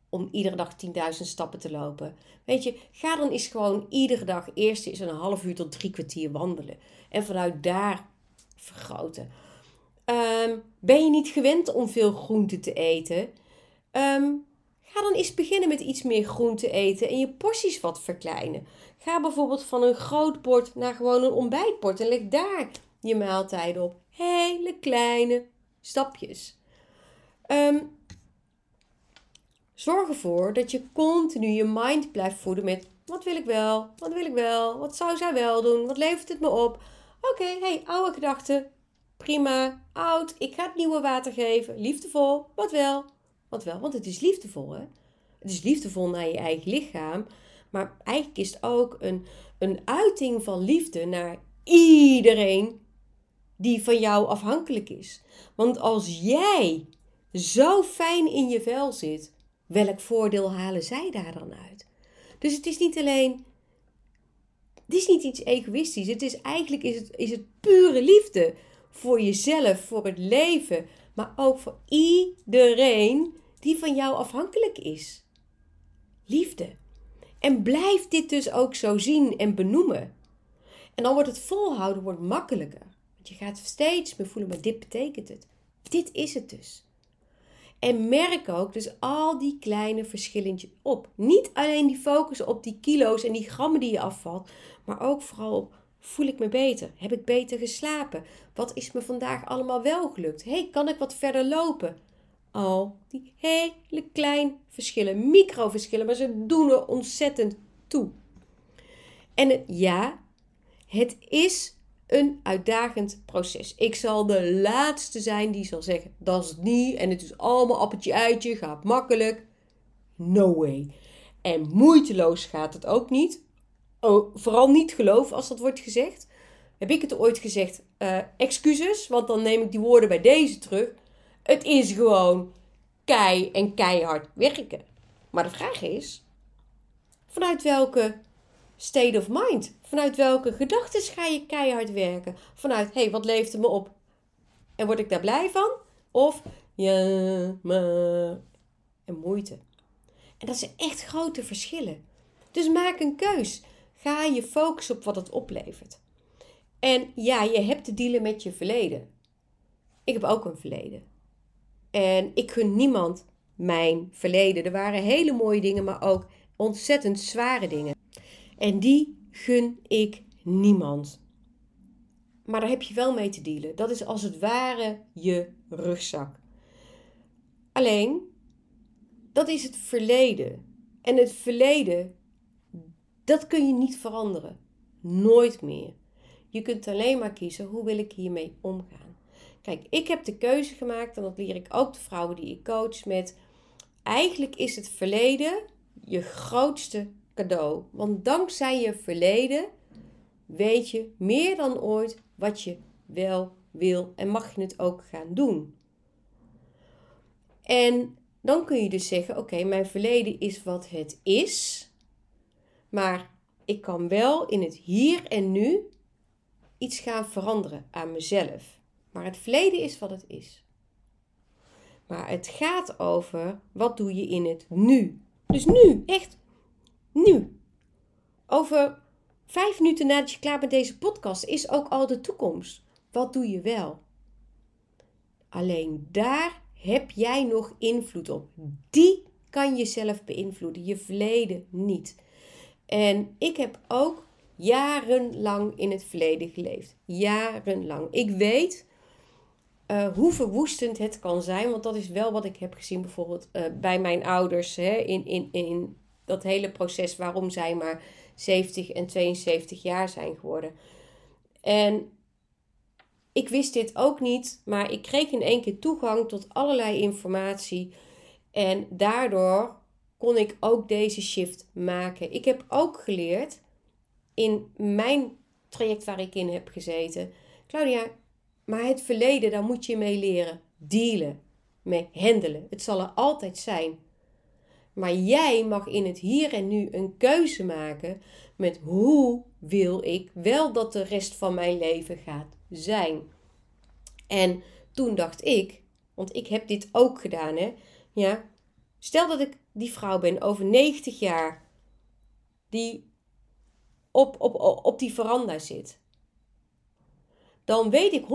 om 0.09 0.29
iedere 0.31 0.55
dag 0.55 0.75
10.000 0.85 0.91
stappen 1.09 1.59
te 1.59 1.71
lopen? 1.71 2.15
Weet 2.45 2.63
je, 2.63 2.79
ga 2.91 3.15
dan 3.15 3.29
eens 3.29 3.47
gewoon 3.47 3.85
iedere 3.89 4.25
dag 4.25 4.49
eerst 4.53 4.87
eens 4.87 4.99
een 4.99 5.15
half 5.15 5.43
uur 5.43 5.55
tot 5.55 5.71
drie 5.71 5.91
kwartier 5.91 6.31
wandelen. 6.31 6.77
En 7.09 7.23
vanuit 7.23 7.63
daar 7.63 8.09
vergroten. 8.55 9.31
Um, 10.05 10.63
ben 10.79 11.03
je 11.03 11.09
niet 11.09 11.27
gewend 11.27 11.73
om 11.73 11.89
veel 11.89 12.11
groente 12.11 12.59
te 12.59 12.73
eten? 12.73 13.19
Um, 13.91 14.45
ga 14.81 15.01
dan 15.01 15.13
eens 15.13 15.33
beginnen 15.33 15.69
met 15.69 15.79
iets 15.79 16.01
meer 16.01 16.23
groente 16.23 16.71
eten 16.71 17.09
en 17.09 17.19
je 17.19 17.29
porties 17.29 17.79
wat 17.79 18.01
verkleinen. 18.01 18.67
Ga 18.97 19.21
bijvoorbeeld 19.21 19.63
van 19.63 19.83
een 19.83 19.95
groot 19.95 20.41
bord 20.41 20.75
naar 20.75 20.93
gewoon 20.93 21.23
een 21.23 21.31
ontbijtbord 21.31 21.99
en 21.99 22.07
leg 22.07 22.21
daar 22.27 22.69
je 22.99 23.15
maaltijden 23.15 23.83
op. 23.83 23.95
Hele 24.09 24.75
kleine 24.79 25.45
stapjes. 25.81 26.57
Um, 27.47 27.97
zorg 29.73 30.07
ervoor 30.07 30.53
dat 30.53 30.71
je 30.71 30.91
continu 30.93 31.47
je 31.47 31.63
mind 31.63 32.11
blijft 32.11 32.39
voeden 32.39 32.63
met 32.63 32.87
wat 33.05 33.23
wil 33.23 33.35
ik 33.35 33.45
wel, 33.45 33.89
wat 33.97 34.13
wil 34.13 34.25
ik 34.25 34.33
wel, 34.33 34.77
wat 34.77 34.95
zou 34.95 35.17
zij 35.17 35.33
wel 35.33 35.61
doen, 35.61 35.87
wat 35.87 35.97
levert 35.97 36.29
het 36.29 36.39
me 36.39 36.49
op. 36.49 36.81
Oké, 37.21 37.57
hey, 37.59 37.83
oude 37.85 38.13
gedachten, 38.13 38.71
prima, 39.23 39.85
oud, 39.93 40.35
ik 40.37 40.53
ga 40.53 40.63
het 40.63 40.75
nieuwe 40.75 41.01
water 41.01 41.33
geven, 41.33 41.79
liefdevol, 41.79 42.45
wat 42.55 42.71
wel, 42.71 43.05
wat 43.49 43.63
wel, 43.63 43.79
want 43.79 43.93
het 43.93 44.05
is 44.05 44.19
liefdevol 44.19 44.71
hè. 44.71 44.85
Het 45.39 45.51
is 45.51 45.61
liefdevol 45.61 46.09
naar 46.09 46.27
je 46.27 46.37
eigen 46.37 46.71
lichaam, 46.71 47.25
maar 47.69 47.97
eigenlijk 48.03 48.37
is 48.37 48.53
het 48.53 48.63
ook 48.63 48.97
een, 48.99 49.25
een 49.59 49.81
uiting 49.85 50.43
van 50.43 50.63
liefde 50.63 51.05
naar 51.05 51.37
iedereen 51.63 52.81
die 53.55 53.83
van 53.83 53.99
jou 53.99 54.27
afhankelijk 54.27 54.89
is. 54.89 55.21
Want 55.55 55.79
als 55.79 56.19
jij 56.21 56.85
zo 57.33 57.83
fijn 57.83 58.31
in 58.31 58.49
je 58.49 58.61
vel 58.61 58.91
zit, 58.91 59.33
welk 59.65 59.99
voordeel 59.99 60.51
halen 60.51 60.83
zij 60.83 61.09
daar 61.11 61.33
dan 61.33 61.53
uit? 61.69 61.87
Dus 62.39 62.55
het 62.55 62.65
is 62.65 62.77
niet 62.77 62.97
alleen. 62.97 63.45
Het 64.85 64.95
is 64.95 65.07
niet 65.07 65.23
iets 65.23 65.43
egoïstisch. 65.43 66.07
Het 66.07 66.21
is 66.21 66.41
eigenlijk 66.41 66.83
is 66.83 66.95
het, 66.95 67.15
is 67.15 67.31
het 67.31 67.59
pure 67.59 68.01
liefde 68.01 68.53
voor 68.95 69.21
jezelf, 69.21 69.85
voor 69.85 70.05
het 70.05 70.17
leven, 70.17 70.85
maar 71.13 71.33
ook 71.35 71.59
voor 71.59 71.77
iedereen 71.89 73.37
die 73.59 73.77
van 73.77 73.95
jou 73.95 74.15
afhankelijk 74.15 74.77
is. 74.77 75.23
Liefde. 76.25 76.75
En 77.39 77.63
blijf 77.63 78.07
dit 78.07 78.29
dus 78.29 78.51
ook 78.51 78.75
zo 78.75 78.97
zien 78.97 79.37
en 79.37 79.55
benoemen. 79.55 80.15
En 80.95 81.03
dan 81.03 81.13
wordt 81.13 81.29
het 81.29 81.39
volhouden 81.39 82.03
wordt 82.03 82.19
makkelijker. 82.19 82.87
Want 83.15 83.29
je 83.29 83.35
gaat 83.35 83.57
steeds 83.57 84.15
meer 84.15 84.27
voelen, 84.27 84.51
maar 84.51 84.61
dit 84.61 84.79
betekent 84.79 85.29
het. 85.29 85.47
Dit 85.81 86.11
is 86.11 86.33
het 86.33 86.49
dus. 86.49 86.85
En 87.79 88.09
merk 88.09 88.49
ook 88.49 88.73
dus 88.73 88.99
al 88.99 89.39
die 89.39 89.57
kleine 89.59 90.05
verschillentjes 90.05 90.69
op. 90.81 91.09
Niet 91.15 91.49
alleen 91.53 91.87
die 91.87 91.97
focus 91.97 92.43
op 92.43 92.63
die 92.63 92.77
kilo's 92.81 93.23
en 93.23 93.33
die 93.33 93.49
grammen 93.49 93.79
die 93.79 93.91
je 93.91 93.99
afvalt, 93.99 94.49
maar 94.85 95.01
ook 95.01 95.21
vooral 95.21 95.57
op 95.57 95.73
Voel 96.05 96.27
ik 96.27 96.39
me 96.39 96.47
beter? 96.47 96.91
Heb 96.95 97.11
ik 97.11 97.25
beter 97.25 97.57
geslapen? 97.57 98.23
Wat 98.53 98.71
is 98.73 98.91
me 98.91 99.01
vandaag 99.01 99.45
allemaal 99.45 99.81
wel 99.81 100.09
gelukt? 100.09 100.43
hey, 100.43 100.69
kan 100.71 100.89
ik 100.89 100.97
wat 100.97 101.15
verder 101.15 101.45
lopen? 101.45 101.97
Al 102.51 102.97
die 103.07 103.33
hele 103.35 104.03
kleine 104.13 104.53
verschillen, 104.69 105.29
microverschillen, 105.29 106.05
maar 106.05 106.15
ze 106.15 106.45
doen 106.45 106.71
er 106.71 106.87
ontzettend 106.87 107.55
toe. 107.87 108.09
En 109.33 109.63
ja, 109.67 110.19
het 110.87 111.17
is 111.19 111.77
een 112.07 112.39
uitdagend 112.43 113.21
proces. 113.25 113.75
Ik 113.75 113.95
zal 113.95 114.25
de 114.25 114.53
laatste 114.53 115.19
zijn 115.19 115.51
die 115.51 115.65
zal 115.65 115.81
zeggen: 115.81 116.15
dat 116.17 116.43
is 116.43 116.55
niet 116.57 116.95
en 116.95 117.09
het 117.09 117.21
is 117.21 117.37
allemaal 117.37 117.79
appeltje 117.79 118.13
eitje, 118.13 118.55
gaat 118.55 118.83
makkelijk. 118.83 119.45
No 120.15 120.55
way. 120.55 120.91
En 121.41 121.69
moeiteloos 121.69 122.45
gaat 122.45 122.73
het 122.73 122.85
ook 122.85 123.09
niet 123.09 123.42
oh, 124.03 124.35
vooral 124.35 124.67
niet 124.67 124.93
geloof 124.93 125.31
als 125.31 125.47
dat 125.47 125.59
wordt 125.59 125.79
gezegd. 125.79 126.27
Heb 126.77 126.91
ik 126.91 127.01
het 127.01 127.17
ooit 127.17 127.37
gezegd? 127.37 127.81
Uh, 127.99 128.17
excuses, 128.37 129.07
want 129.07 129.27
dan 129.27 129.41
neem 129.41 129.61
ik 129.61 129.71
die 129.71 129.79
woorden 129.79 130.09
bij 130.09 130.21
deze 130.21 130.57
terug. 130.57 130.89
Het 131.43 131.63
is 131.63 131.91
gewoon 131.91 132.53
kei 133.05 133.51
en 133.51 133.73
keihard 133.73 134.27
werken. 134.33 134.81
Maar 135.29 135.43
de 135.43 135.49
vraag 135.49 135.81
is: 135.81 136.25
vanuit 137.27 137.63
welke 137.63 138.21
state 138.77 139.17
of 139.17 139.27
mind? 139.29 139.77
Vanuit 139.81 140.15
welke 140.15 140.53
gedachten 140.53 141.01
ga 141.01 141.25
je 141.25 141.45
keihard 141.45 141.91
werken? 141.91 142.35
Vanuit, 142.53 142.93
hé, 142.93 143.01
hey, 143.01 143.11
wat 143.11 143.25
leeft 143.25 143.53
er 143.53 143.59
me 143.59 143.67
op? 143.67 143.91
En 144.75 144.85
word 144.85 144.99
ik 144.99 145.09
daar 145.09 145.19
blij 145.19 145.49
van? 145.49 145.71
Of, 146.11 146.41
ja, 146.75 147.55
maar... 147.61 148.39
En 149.05 149.19
moeite. 149.19 149.59
En 150.37 150.47
dat 150.47 150.57
zijn 150.57 150.71
echt 150.77 151.03
grote 151.03 151.43
verschillen. 151.43 152.05
Dus 152.51 152.69
maak 152.69 152.99
een 152.99 153.15
keus. 153.15 153.61
Ga 154.03 154.23
je 154.23 154.43
focussen 154.43 154.95
op 154.95 155.03
wat 155.03 155.15
het 155.15 155.29
oplevert. 155.29 155.99
En 156.79 157.11
ja, 157.15 157.43
je 157.43 157.61
hebt 157.61 157.83
te 157.83 157.93
dealen 157.93 158.21
met 158.21 158.43
je 158.43 158.51
verleden. 158.51 159.09
Ik 160.03 160.13
heb 160.13 160.23
ook 160.23 160.45
een 160.45 160.57
verleden. 160.57 161.03
En 161.91 162.31
ik 162.33 162.51
gun 162.51 162.75
niemand 162.75 163.25
mijn 163.55 164.09
verleden. 164.11 164.63
Er 164.63 164.71
waren 164.71 165.03
hele 165.03 165.31
mooie 165.31 165.61
dingen, 165.61 165.83
maar 165.83 166.01
ook 166.01 166.25
ontzettend 166.55 167.19
zware 167.19 167.67
dingen. 167.67 167.95
En 168.57 168.79
die 168.79 169.27
gun 169.31 169.79
ik 169.87 170.23
niemand. 170.43 171.21
Maar 172.45 172.59
daar 172.59 172.69
heb 172.69 172.81
je 172.81 172.93
wel 172.93 173.13
mee 173.13 173.29
te 173.29 173.41
dealen. 173.41 173.75
Dat 173.75 173.89
is 173.89 174.05
als 174.05 174.21
het 174.21 174.39
ware 174.39 175.01
je 175.13 175.49
rugzak. 175.69 176.35
Alleen, 177.71 178.21
dat 179.33 179.47
is 179.47 179.63
het 179.63 179.77
verleden. 179.77 180.65
En 181.01 181.17
het 181.17 181.31
verleden 181.31 182.15
dat 183.23 183.47
kun 183.47 183.67
je 183.67 183.73
niet 183.73 183.97
veranderen. 183.97 184.59
Nooit 184.99 185.61
meer. 185.61 185.93
Je 186.49 186.61
kunt 186.61 186.87
alleen 186.87 187.19
maar 187.19 187.33
kiezen 187.33 187.65
hoe 187.65 187.85
wil 187.85 187.97
ik 187.97 188.11
hiermee 188.11 188.57
omgaan. 188.61 189.17
Kijk, 189.61 189.85
ik 189.89 190.07
heb 190.07 190.23
de 190.23 190.37
keuze 190.37 190.75
gemaakt 190.75 191.17
en 191.17 191.23
dat 191.23 191.37
leer 191.37 191.55
ik 191.55 191.67
ook 191.69 191.93
de 191.93 191.99
vrouwen 191.99 192.35
die 192.35 192.51
ik 192.51 192.63
coach 192.63 193.05
met. 193.05 193.37
Eigenlijk 194.03 194.55
is 194.55 194.75
het 194.75 194.89
verleden 194.89 195.63
je 196.05 196.21
grootste 196.21 197.07
cadeau. 197.35 197.83
Want 197.91 198.25
dankzij 198.25 198.81
je 198.81 198.93
verleden 198.93 199.65
weet 200.45 200.89
je 200.89 201.13
meer 201.17 201.55
dan 201.55 201.79
ooit 201.79 202.21
wat 202.35 202.61
je 202.61 202.77
wel 203.05 203.51
wil 203.71 204.13
en 204.15 204.27
mag 204.27 204.55
je 204.55 204.61
het 204.61 204.79
ook 204.79 205.03
gaan 205.03 205.33
doen. 205.33 205.75
En 207.63 208.17
dan 208.41 208.65
kun 208.65 208.83
je 208.83 208.89
dus 208.89 209.07
zeggen: 209.07 209.37
Oké, 209.37 209.63
mijn 209.63 209.85
verleden 209.85 210.39
is 210.39 210.63
wat 210.63 210.89
het 210.89 211.19
is. 211.23 211.87
Maar 212.93 213.29
ik 213.65 213.81
kan 213.81 214.07
wel 214.07 214.45
in 214.45 214.61
het 214.61 214.75
hier 214.75 215.27
en 215.27 215.51
nu 215.51 215.79
iets 216.77 216.99
gaan 216.99 217.25
veranderen 217.25 217.87
aan 217.91 218.11
mezelf. 218.11 218.79
Maar 219.11 219.25
het 219.25 219.37
verleden 219.37 219.79
is 219.79 219.99
wat 219.99 220.09
het 220.09 220.25
is. 220.27 220.65
Maar 222.07 222.29
het 222.29 222.47
gaat 222.47 222.99
over 222.99 223.59
wat 223.71 223.97
doe 223.97 224.13
je 224.13 224.27
in 224.27 224.45
het 224.45 224.65
nu. 224.69 225.21
Dus 225.47 225.65
nu, 225.65 226.03
echt 226.05 226.37
nu. 227.11 227.59
Over 228.47 229.01
vijf 229.45 229.79
minuten 229.79 230.07
nadat 230.07 230.31
je 230.31 230.39
klaar 230.39 230.59
bent 230.59 230.71
met 230.71 230.81
deze 230.81 230.97
podcast 230.97 231.43
is 231.43 231.69
ook 231.69 231.87
al 231.87 232.07
de 232.07 232.21
toekomst. 232.21 232.83
Wat 233.11 233.33
doe 233.33 233.47
je 233.47 233.61
wel? 233.61 233.99
Alleen 235.49 236.07
daar 236.11 236.61
heb 236.73 237.11
jij 237.11 237.43
nog 237.43 237.75
invloed 237.77 238.29
op. 238.29 238.47
Die 238.89 239.23
kan 239.49 239.75
je 239.75 239.85
zelf 239.85 240.23
beïnvloeden, 240.23 240.85
je 240.85 240.97
verleden 240.97 241.67
niet. 241.69 242.21
En 242.85 243.35
ik 243.37 243.57
heb 243.57 243.79
ook 243.87 244.25
jarenlang 244.55 245.79
in 245.79 245.91
het 245.91 246.03
verleden 246.03 246.49
geleefd. 246.49 246.95
Jarenlang. 247.05 248.07
Ik 248.11 248.29
weet 248.29 248.85
uh, 249.87 250.07
hoe 250.13 250.33
verwoestend 250.33 250.97
het 250.97 251.19
kan 251.19 251.41
zijn. 251.41 251.71
Want 251.71 251.83
dat 251.83 251.95
is 251.95 252.09
wel 252.09 252.31
wat 252.31 252.45
ik 252.45 252.57
heb 252.57 252.73
gezien 252.73 253.01
bijvoorbeeld 253.01 253.49
uh, 253.53 253.63
bij 253.79 253.99
mijn 253.99 254.25
ouders. 254.25 254.75
Hè, 254.75 254.95
in, 254.95 255.25
in, 255.25 255.49
in 255.51 255.97
dat 256.25 256.43
hele 256.43 256.71
proces 256.71 257.15
waarom 257.15 257.49
zij 257.49 257.75
maar 257.75 258.03
70 258.35 258.89
en 258.89 259.07
72 259.07 259.81
jaar 259.81 260.09
zijn 260.09 260.35
geworden. 260.35 260.75
En 261.61 262.11
ik 263.33 263.49
wist 263.49 263.73
dit 263.73 263.95
ook 263.95 264.19
niet, 264.19 264.61
maar 264.65 264.91
ik 264.91 265.01
kreeg 265.01 265.31
in 265.31 265.41
één 265.41 265.61
keer 265.61 265.79
toegang 265.79 266.27
tot 266.27 266.45
allerlei 266.49 267.01
informatie. 267.01 267.93
En 268.51 268.87
daardoor 268.89 269.75
kon 270.23 270.37
ik 270.37 270.57
ook 270.59 270.87
deze 270.87 271.21
shift 271.21 271.67
maken. 271.73 272.31
Ik 272.31 272.45
heb 272.45 272.65
ook 272.67 272.99
geleerd 272.99 273.59
in 274.33 274.71
mijn 274.75 275.37
traject 275.69 276.03
waar 276.03 276.19
ik 276.19 276.35
in 276.35 276.49
heb 276.49 276.67
gezeten. 276.67 277.31
Claudia, 277.67 278.05
maar 278.65 278.83
het 278.83 279.01
verleden, 279.01 279.51
daar 279.51 279.63
moet 279.63 279.85
je 279.85 279.97
mee 279.97 280.17
leren. 280.17 280.61
Dealen, 280.77 281.41
mee 281.81 282.09
handelen. 282.13 282.67
Het 282.69 282.81
zal 282.81 282.99
er 282.99 283.11
altijd 283.15 283.57
zijn. 283.57 283.99
Maar 284.93 285.13
jij 285.13 285.65
mag 285.65 285.87
in 285.87 286.05
het 286.05 286.19
hier 286.19 286.53
en 286.53 286.67
nu 286.67 286.87
een 286.91 287.17
keuze 287.17 287.65
maken 287.65 288.21
met 288.55 288.79
hoe 288.83 289.43
wil 289.59 290.03
ik 290.03 290.31
wel 290.33 290.73
dat 290.73 290.93
de 290.93 291.03
rest 291.03 291.35
van 291.35 291.53
mijn 291.53 291.77
leven 291.77 292.17
gaat 292.17 292.57
zijn. 292.69 293.21
En 294.27 294.63
toen 294.91 295.15
dacht 295.15 295.45
ik, 295.45 295.81
want 296.13 296.35
ik 296.35 296.47
heb 296.47 296.67
dit 296.67 296.89
ook 296.91 297.21
gedaan, 297.21 297.57
hè? 297.57 297.73
Ja, 298.13 298.49
stel 298.99 299.27
dat 299.27 299.39
ik 299.39 299.61
die 299.73 299.91
vrouw 299.91 300.19
ben 300.19 300.41
over 300.41 300.65
90 300.65 301.19
jaar, 301.19 301.69
die 302.69 303.11
op, 304.11 304.41
op, 304.41 304.55
op 304.85 304.99
die 304.99 305.13
veranda 305.13 305.59
zit. 305.59 305.99
Dan 307.65 307.89
weet 307.89 308.13
ik 308.13 308.25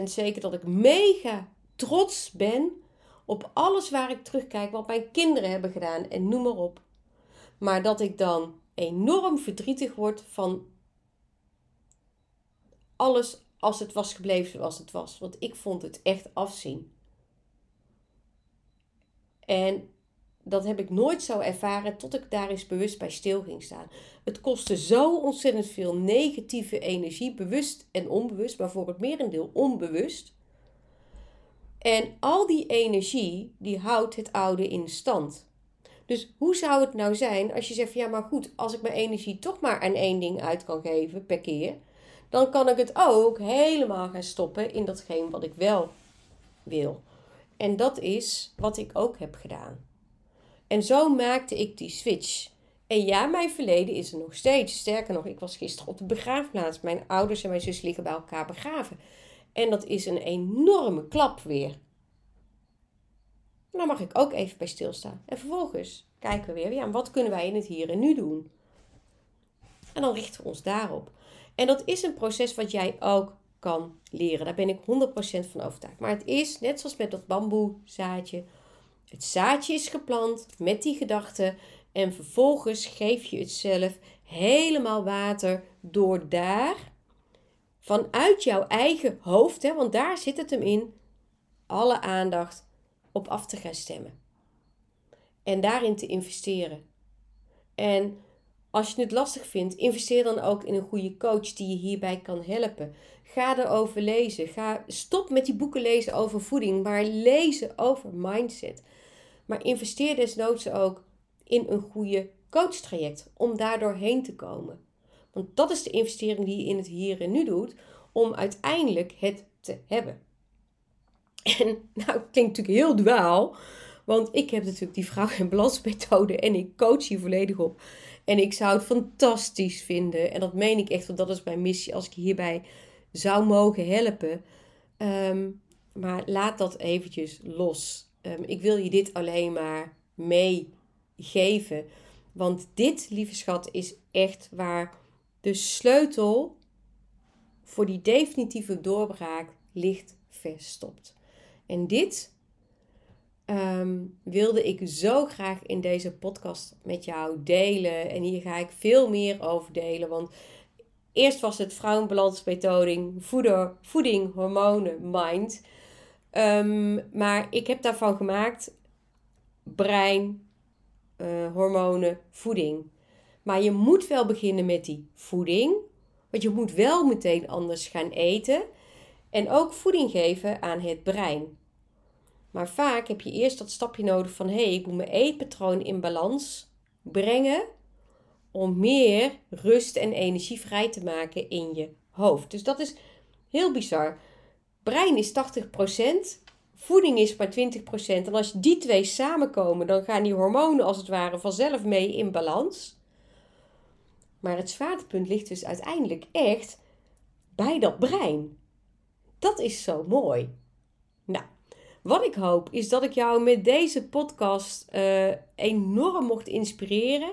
100% 0.00 0.02
zeker 0.02 0.40
dat 0.40 0.54
ik 0.54 0.66
mega 0.66 1.48
trots 1.76 2.30
ben 2.30 2.72
op 3.24 3.50
alles 3.52 3.90
waar 3.90 4.10
ik 4.10 4.24
terugkijk, 4.24 4.70
wat 4.70 4.86
mijn 4.86 5.10
kinderen 5.10 5.50
hebben 5.50 5.72
gedaan 5.72 6.08
en 6.08 6.28
noem 6.28 6.42
maar 6.42 6.56
op. 6.56 6.80
Maar 7.58 7.82
dat 7.82 8.00
ik 8.00 8.18
dan 8.18 8.60
enorm 8.74 9.38
verdrietig 9.38 9.94
word 9.94 10.22
van 10.22 10.66
alles 12.96 13.44
als 13.58 13.80
het 13.80 13.92
was 13.92 14.14
gebleven 14.14 14.52
zoals 14.52 14.78
het 14.78 14.90
was. 14.90 15.18
Want 15.18 15.36
ik 15.38 15.54
vond 15.54 15.82
het 15.82 16.02
echt 16.02 16.34
afzien. 16.34 16.92
En 19.40 19.94
dat 20.48 20.64
heb 20.64 20.78
ik 20.78 20.90
nooit 20.90 21.22
zo 21.22 21.38
ervaren 21.38 21.96
tot 21.96 22.14
ik 22.14 22.30
daar 22.30 22.50
eens 22.50 22.66
bewust 22.66 22.98
bij 22.98 23.10
stil 23.10 23.42
ging 23.42 23.62
staan. 23.62 23.86
Het 24.24 24.40
kostte 24.40 24.76
zo 24.76 25.16
ontzettend 25.16 25.66
veel 25.66 25.96
negatieve 25.96 26.78
energie, 26.78 27.34
bewust 27.34 27.88
en 27.90 28.08
onbewust, 28.08 28.58
maar 28.58 28.70
voor 28.70 28.88
het 28.88 28.98
merendeel 28.98 29.50
onbewust. 29.52 30.34
En 31.78 32.16
al 32.20 32.46
die 32.46 32.66
energie, 32.66 33.54
die 33.58 33.78
houdt 33.78 34.16
het 34.16 34.32
oude 34.32 34.68
in 34.68 34.88
stand. 34.88 35.46
Dus 36.04 36.34
hoe 36.38 36.56
zou 36.56 36.80
het 36.80 36.94
nou 36.94 37.14
zijn 37.14 37.52
als 37.52 37.68
je 37.68 37.74
zegt 37.74 37.92
van 37.92 38.00
ja, 38.00 38.08
maar 38.08 38.22
goed, 38.22 38.50
als 38.56 38.74
ik 38.74 38.82
mijn 38.82 38.94
energie 38.94 39.38
toch 39.38 39.60
maar 39.60 39.80
aan 39.80 39.94
één 39.94 40.20
ding 40.20 40.42
uit 40.42 40.64
kan 40.64 40.80
geven 40.82 41.26
per 41.26 41.40
keer, 41.40 41.74
dan 42.28 42.50
kan 42.50 42.68
ik 42.68 42.76
het 42.76 42.90
ook 42.94 43.38
helemaal 43.38 44.08
gaan 44.08 44.22
stoppen 44.22 44.72
in 44.72 44.84
datgene 44.84 45.30
wat 45.30 45.44
ik 45.44 45.54
wel 45.54 45.88
wil. 46.62 47.00
En 47.56 47.76
dat 47.76 47.98
is 47.98 48.54
wat 48.56 48.76
ik 48.76 48.90
ook 48.92 49.18
heb 49.18 49.34
gedaan. 49.34 49.85
En 50.66 50.82
zo 50.82 51.08
maakte 51.08 51.58
ik 51.58 51.78
die 51.78 51.90
switch. 51.90 52.50
En 52.86 53.04
ja, 53.04 53.26
mijn 53.26 53.50
verleden 53.50 53.94
is 53.94 54.12
er 54.12 54.18
nog 54.18 54.34
steeds. 54.34 54.78
Sterker 54.78 55.14
nog, 55.14 55.26
ik 55.26 55.40
was 55.40 55.56
gisteren 55.56 55.88
op 55.88 55.98
de 55.98 56.04
begraafplaats. 56.04 56.80
Mijn 56.80 57.04
ouders 57.06 57.42
en 57.42 57.48
mijn 57.48 57.60
zus 57.60 57.80
liggen 57.80 58.02
bij 58.02 58.12
elkaar 58.12 58.46
begraven. 58.46 58.98
En 59.52 59.70
dat 59.70 59.84
is 59.84 60.06
een 60.06 60.18
enorme 60.18 61.08
klap 61.08 61.40
weer. 61.40 61.78
En 63.72 63.82
daar 63.82 63.86
mag 63.86 64.00
ik 64.00 64.18
ook 64.18 64.32
even 64.32 64.58
bij 64.58 64.66
stilstaan. 64.66 65.22
En 65.26 65.38
vervolgens 65.38 66.08
kijken 66.18 66.54
we 66.54 66.60
weer, 66.60 66.72
ja, 66.72 66.90
wat 66.90 67.10
kunnen 67.10 67.32
wij 67.32 67.46
in 67.46 67.54
het 67.54 67.66
hier 67.66 67.90
en 67.90 67.98
nu 67.98 68.14
doen? 68.14 68.50
En 69.94 70.02
dan 70.02 70.14
richten 70.14 70.42
we 70.42 70.48
ons 70.48 70.62
daarop. 70.62 71.10
En 71.54 71.66
dat 71.66 71.82
is 71.84 72.02
een 72.02 72.14
proces 72.14 72.54
wat 72.54 72.70
jij 72.70 72.96
ook 73.00 73.36
kan 73.58 73.98
leren. 74.10 74.44
Daar 74.44 74.54
ben 74.54 74.68
ik 74.68 74.80
100% 74.80 75.50
van 75.50 75.60
overtuigd. 75.60 75.98
Maar 75.98 76.10
het 76.10 76.24
is 76.24 76.60
net 76.60 76.80
zoals 76.80 76.96
met 76.96 77.10
dat 77.10 77.26
bamboezaadje. 77.26 78.44
Het 79.08 79.24
zaadje 79.24 79.74
is 79.74 79.88
geplant 79.88 80.46
met 80.58 80.82
die 80.82 80.96
gedachte. 80.96 81.54
En 81.92 82.12
vervolgens 82.12 82.86
geef 82.86 83.24
je 83.24 83.38
het 83.38 83.50
zelf 83.50 83.98
helemaal 84.22 85.04
water 85.04 85.64
door 85.80 86.28
daar, 86.28 86.92
vanuit 87.78 88.42
jouw 88.42 88.66
eigen 88.66 89.18
hoofd, 89.20 89.62
hè, 89.62 89.74
want 89.74 89.92
daar 89.92 90.18
zit 90.18 90.36
het 90.36 90.50
hem 90.50 90.62
in, 90.62 90.94
alle 91.66 92.00
aandacht 92.00 92.66
op 93.12 93.28
af 93.28 93.46
te 93.46 93.56
gaan 93.56 93.74
stemmen. 93.74 94.18
En 95.42 95.60
daarin 95.60 95.96
te 95.96 96.06
investeren. 96.06 96.84
En 97.74 98.18
als 98.70 98.94
je 98.94 99.02
het 99.02 99.12
lastig 99.12 99.46
vindt, 99.46 99.74
investeer 99.74 100.24
dan 100.24 100.38
ook 100.38 100.64
in 100.64 100.74
een 100.74 100.88
goede 100.88 101.16
coach 101.16 101.52
die 101.52 101.68
je 101.68 101.76
hierbij 101.76 102.20
kan 102.20 102.42
helpen. 102.42 102.94
Ga 103.22 103.58
erover 103.58 104.00
lezen. 104.00 104.48
Ga, 104.48 104.84
stop 104.86 105.30
met 105.30 105.46
die 105.46 105.54
boeken 105.54 105.80
lezen 105.80 106.12
over 106.12 106.40
voeding, 106.40 106.82
maar 106.82 107.04
lezen 107.04 107.78
over 107.78 108.14
mindset. 108.14 108.82
Maar 109.46 109.64
investeer 109.64 110.16
desnoods 110.16 110.68
ook 110.68 111.04
in 111.44 111.64
een 111.68 111.80
goede 111.80 112.30
coachtraject 112.50 113.30
om 113.36 113.56
daardoor 113.56 113.94
heen 113.94 114.22
te 114.22 114.34
komen. 114.34 114.80
Want 115.32 115.56
dat 115.56 115.70
is 115.70 115.82
de 115.82 115.90
investering 115.90 116.46
die 116.46 116.56
je 116.58 116.64
in 116.64 116.76
het 116.76 116.86
hier 116.86 117.20
en 117.20 117.30
nu 117.30 117.44
doet 117.44 117.74
om 118.12 118.34
uiteindelijk 118.34 119.14
het 119.18 119.44
te 119.60 119.78
hebben. 119.86 120.20
En 121.42 121.66
nou, 121.94 122.12
het 122.12 122.30
klinkt 122.30 122.56
natuurlijk 122.56 122.86
heel 122.86 122.96
duaal, 122.96 123.56
want 124.04 124.28
ik 124.32 124.50
heb 124.50 124.64
natuurlijk 124.64 124.94
die 124.94 125.06
vrouw- 125.06 125.28
en 125.38 125.48
balansmethode 125.48 126.38
en 126.38 126.54
ik 126.54 126.76
coach 126.76 127.08
hier 127.08 127.20
volledig 127.20 127.58
op. 127.58 127.80
En 128.24 128.38
ik 128.38 128.52
zou 128.52 128.72
het 128.72 128.84
fantastisch 128.86 129.82
vinden, 129.82 130.32
en 130.32 130.40
dat 130.40 130.54
meen 130.54 130.78
ik 130.78 130.88
echt, 130.88 131.06
want 131.06 131.18
dat 131.18 131.30
is 131.30 131.42
mijn 131.42 131.62
missie, 131.62 131.94
als 131.94 132.06
ik 132.06 132.12
hierbij 132.12 132.62
zou 133.12 133.44
mogen 133.44 133.86
helpen. 133.88 134.44
Ehm, 134.96 135.50
maar 135.92 136.22
laat 136.26 136.58
dat 136.58 136.78
eventjes 136.78 137.40
los. 137.42 138.05
Ehm, 138.26 138.42
ik 138.42 138.62
wil 138.62 138.76
je 138.76 138.90
dit 138.90 139.14
alleen 139.14 139.52
maar 139.52 139.96
meegeven. 140.14 141.84
Want 142.32 142.68
dit, 142.74 143.06
lieve 143.10 143.34
schat, 143.34 143.68
is 143.72 143.94
echt 144.10 144.48
waar 144.52 144.94
de 145.40 145.54
sleutel 145.54 146.56
voor 147.62 147.86
die 147.86 148.02
definitieve 148.02 148.80
doorbraak 148.80 149.48
ligt 149.72 150.16
verstopt. 150.28 151.14
En 151.66 151.86
dit 151.86 152.34
Ehm, 153.46 154.04
wilde 154.22 154.68
ik 154.68 154.88
zo 154.88 155.26
graag 155.26 155.62
in 155.62 155.80
deze 155.80 156.12
podcast 156.12 156.76
met 156.82 157.04
jou 157.04 157.42
delen. 157.42 158.10
En 158.10 158.22
hier 158.22 158.40
ga 158.40 158.56
ik 158.56 158.68
veel 158.78 159.08
meer 159.08 159.48
over 159.48 159.72
delen. 159.72 160.08
Want 160.08 160.30
eerst 161.12 161.40
was 161.40 161.58
het 161.58 161.74
vrouwenbalansmethode, 161.74 163.12
voeder, 163.18 163.76
voeding, 163.82 164.34
hormonen, 164.34 165.10
mind. 165.10 165.62
Um, 166.36 167.08
maar 167.12 167.46
ik 167.50 167.66
heb 167.66 167.82
daarvan 167.82 168.16
gemaakt 168.16 168.74
brein, 169.62 170.48
uh, 171.16 171.52
hormonen, 171.52 172.18
voeding. 172.30 172.90
Maar 173.42 173.62
je 173.62 173.70
moet 173.70 174.06
wel 174.06 174.26
beginnen 174.26 174.66
met 174.66 174.84
die 174.84 175.08
voeding. 175.14 175.74
Want 176.30 176.42
je 176.42 176.50
moet 176.50 176.72
wel 176.72 177.04
meteen 177.06 177.48
anders 177.48 177.88
gaan 177.88 178.10
eten. 178.10 178.62
En 179.30 179.50
ook 179.50 179.72
voeding 179.72 180.10
geven 180.10 180.62
aan 180.62 180.80
het 180.80 181.02
brein. 181.02 181.58
Maar 182.50 182.68
vaak 182.68 183.08
heb 183.08 183.20
je 183.20 183.30
eerst 183.30 183.58
dat 183.58 183.70
stapje 183.70 184.04
nodig 184.04 184.30
van 184.30 184.48
hé, 184.48 184.64
hey, 184.64 184.74
ik 184.74 184.86
moet 184.86 184.96
mijn 184.96 185.08
eetpatroon 185.08 185.82
in 185.82 186.00
balans 186.00 186.70
brengen 187.02 187.64
om 188.50 188.78
meer 188.78 189.32
rust 189.50 189.96
en 189.96 190.12
energie 190.12 190.60
vrij 190.60 190.90
te 190.90 191.04
maken 191.04 191.50
in 191.50 191.74
je 191.74 191.88
hoofd. 192.10 192.50
Dus 192.50 192.62
dat 192.62 192.78
is 192.78 192.94
heel 193.50 193.72
bizar. 193.72 194.18
Brein 194.86 195.16
is 195.16 195.32
80%, 195.32 195.32
voeding 196.74 197.18
is 197.18 197.36
maar 197.36 197.48
20%. 197.48 197.56
En 198.06 198.34
als 198.34 198.52
die 198.52 198.78
twee 198.78 199.04
samenkomen, 199.04 199.86
dan 199.86 200.04
gaan 200.04 200.22
die 200.22 200.34
hormonen 200.34 200.84
als 200.84 200.96
het 200.96 201.08
ware 201.08 201.38
vanzelf 201.38 201.84
mee 201.84 202.16
in 202.16 202.30
balans. 202.30 202.98
Maar 204.40 204.56
het 204.56 204.70
zwaartepunt 204.70 205.28
ligt 205.28 205.48
dus 205.48 205.64
uiteindelijk 205.64 206.24
echt 206.32 206.78
bij 207.54 207.78
dat 207.78 207.98
brein. 207.98 208.58
Dat 209.38 209.60
is 209.60 209.82
zo 209.82 210.04
mooi. 210.08 210.54
Nou, 211.24 211.44
wat 212.02 212.24
ik 212.24 212.34
hoop 212.34 212.68
is 212.70 212.88
dat 212.88 213.02
ik 213.02 213.12
jou 213.12 213.42
met 213.42 213.64
deze 213.64 214.08
podcast 214.08 214.86
uh, 214.94 215.32
enorm 215.54 216.24
mocht 216.24 216.48
inspireren. 216.48 217.32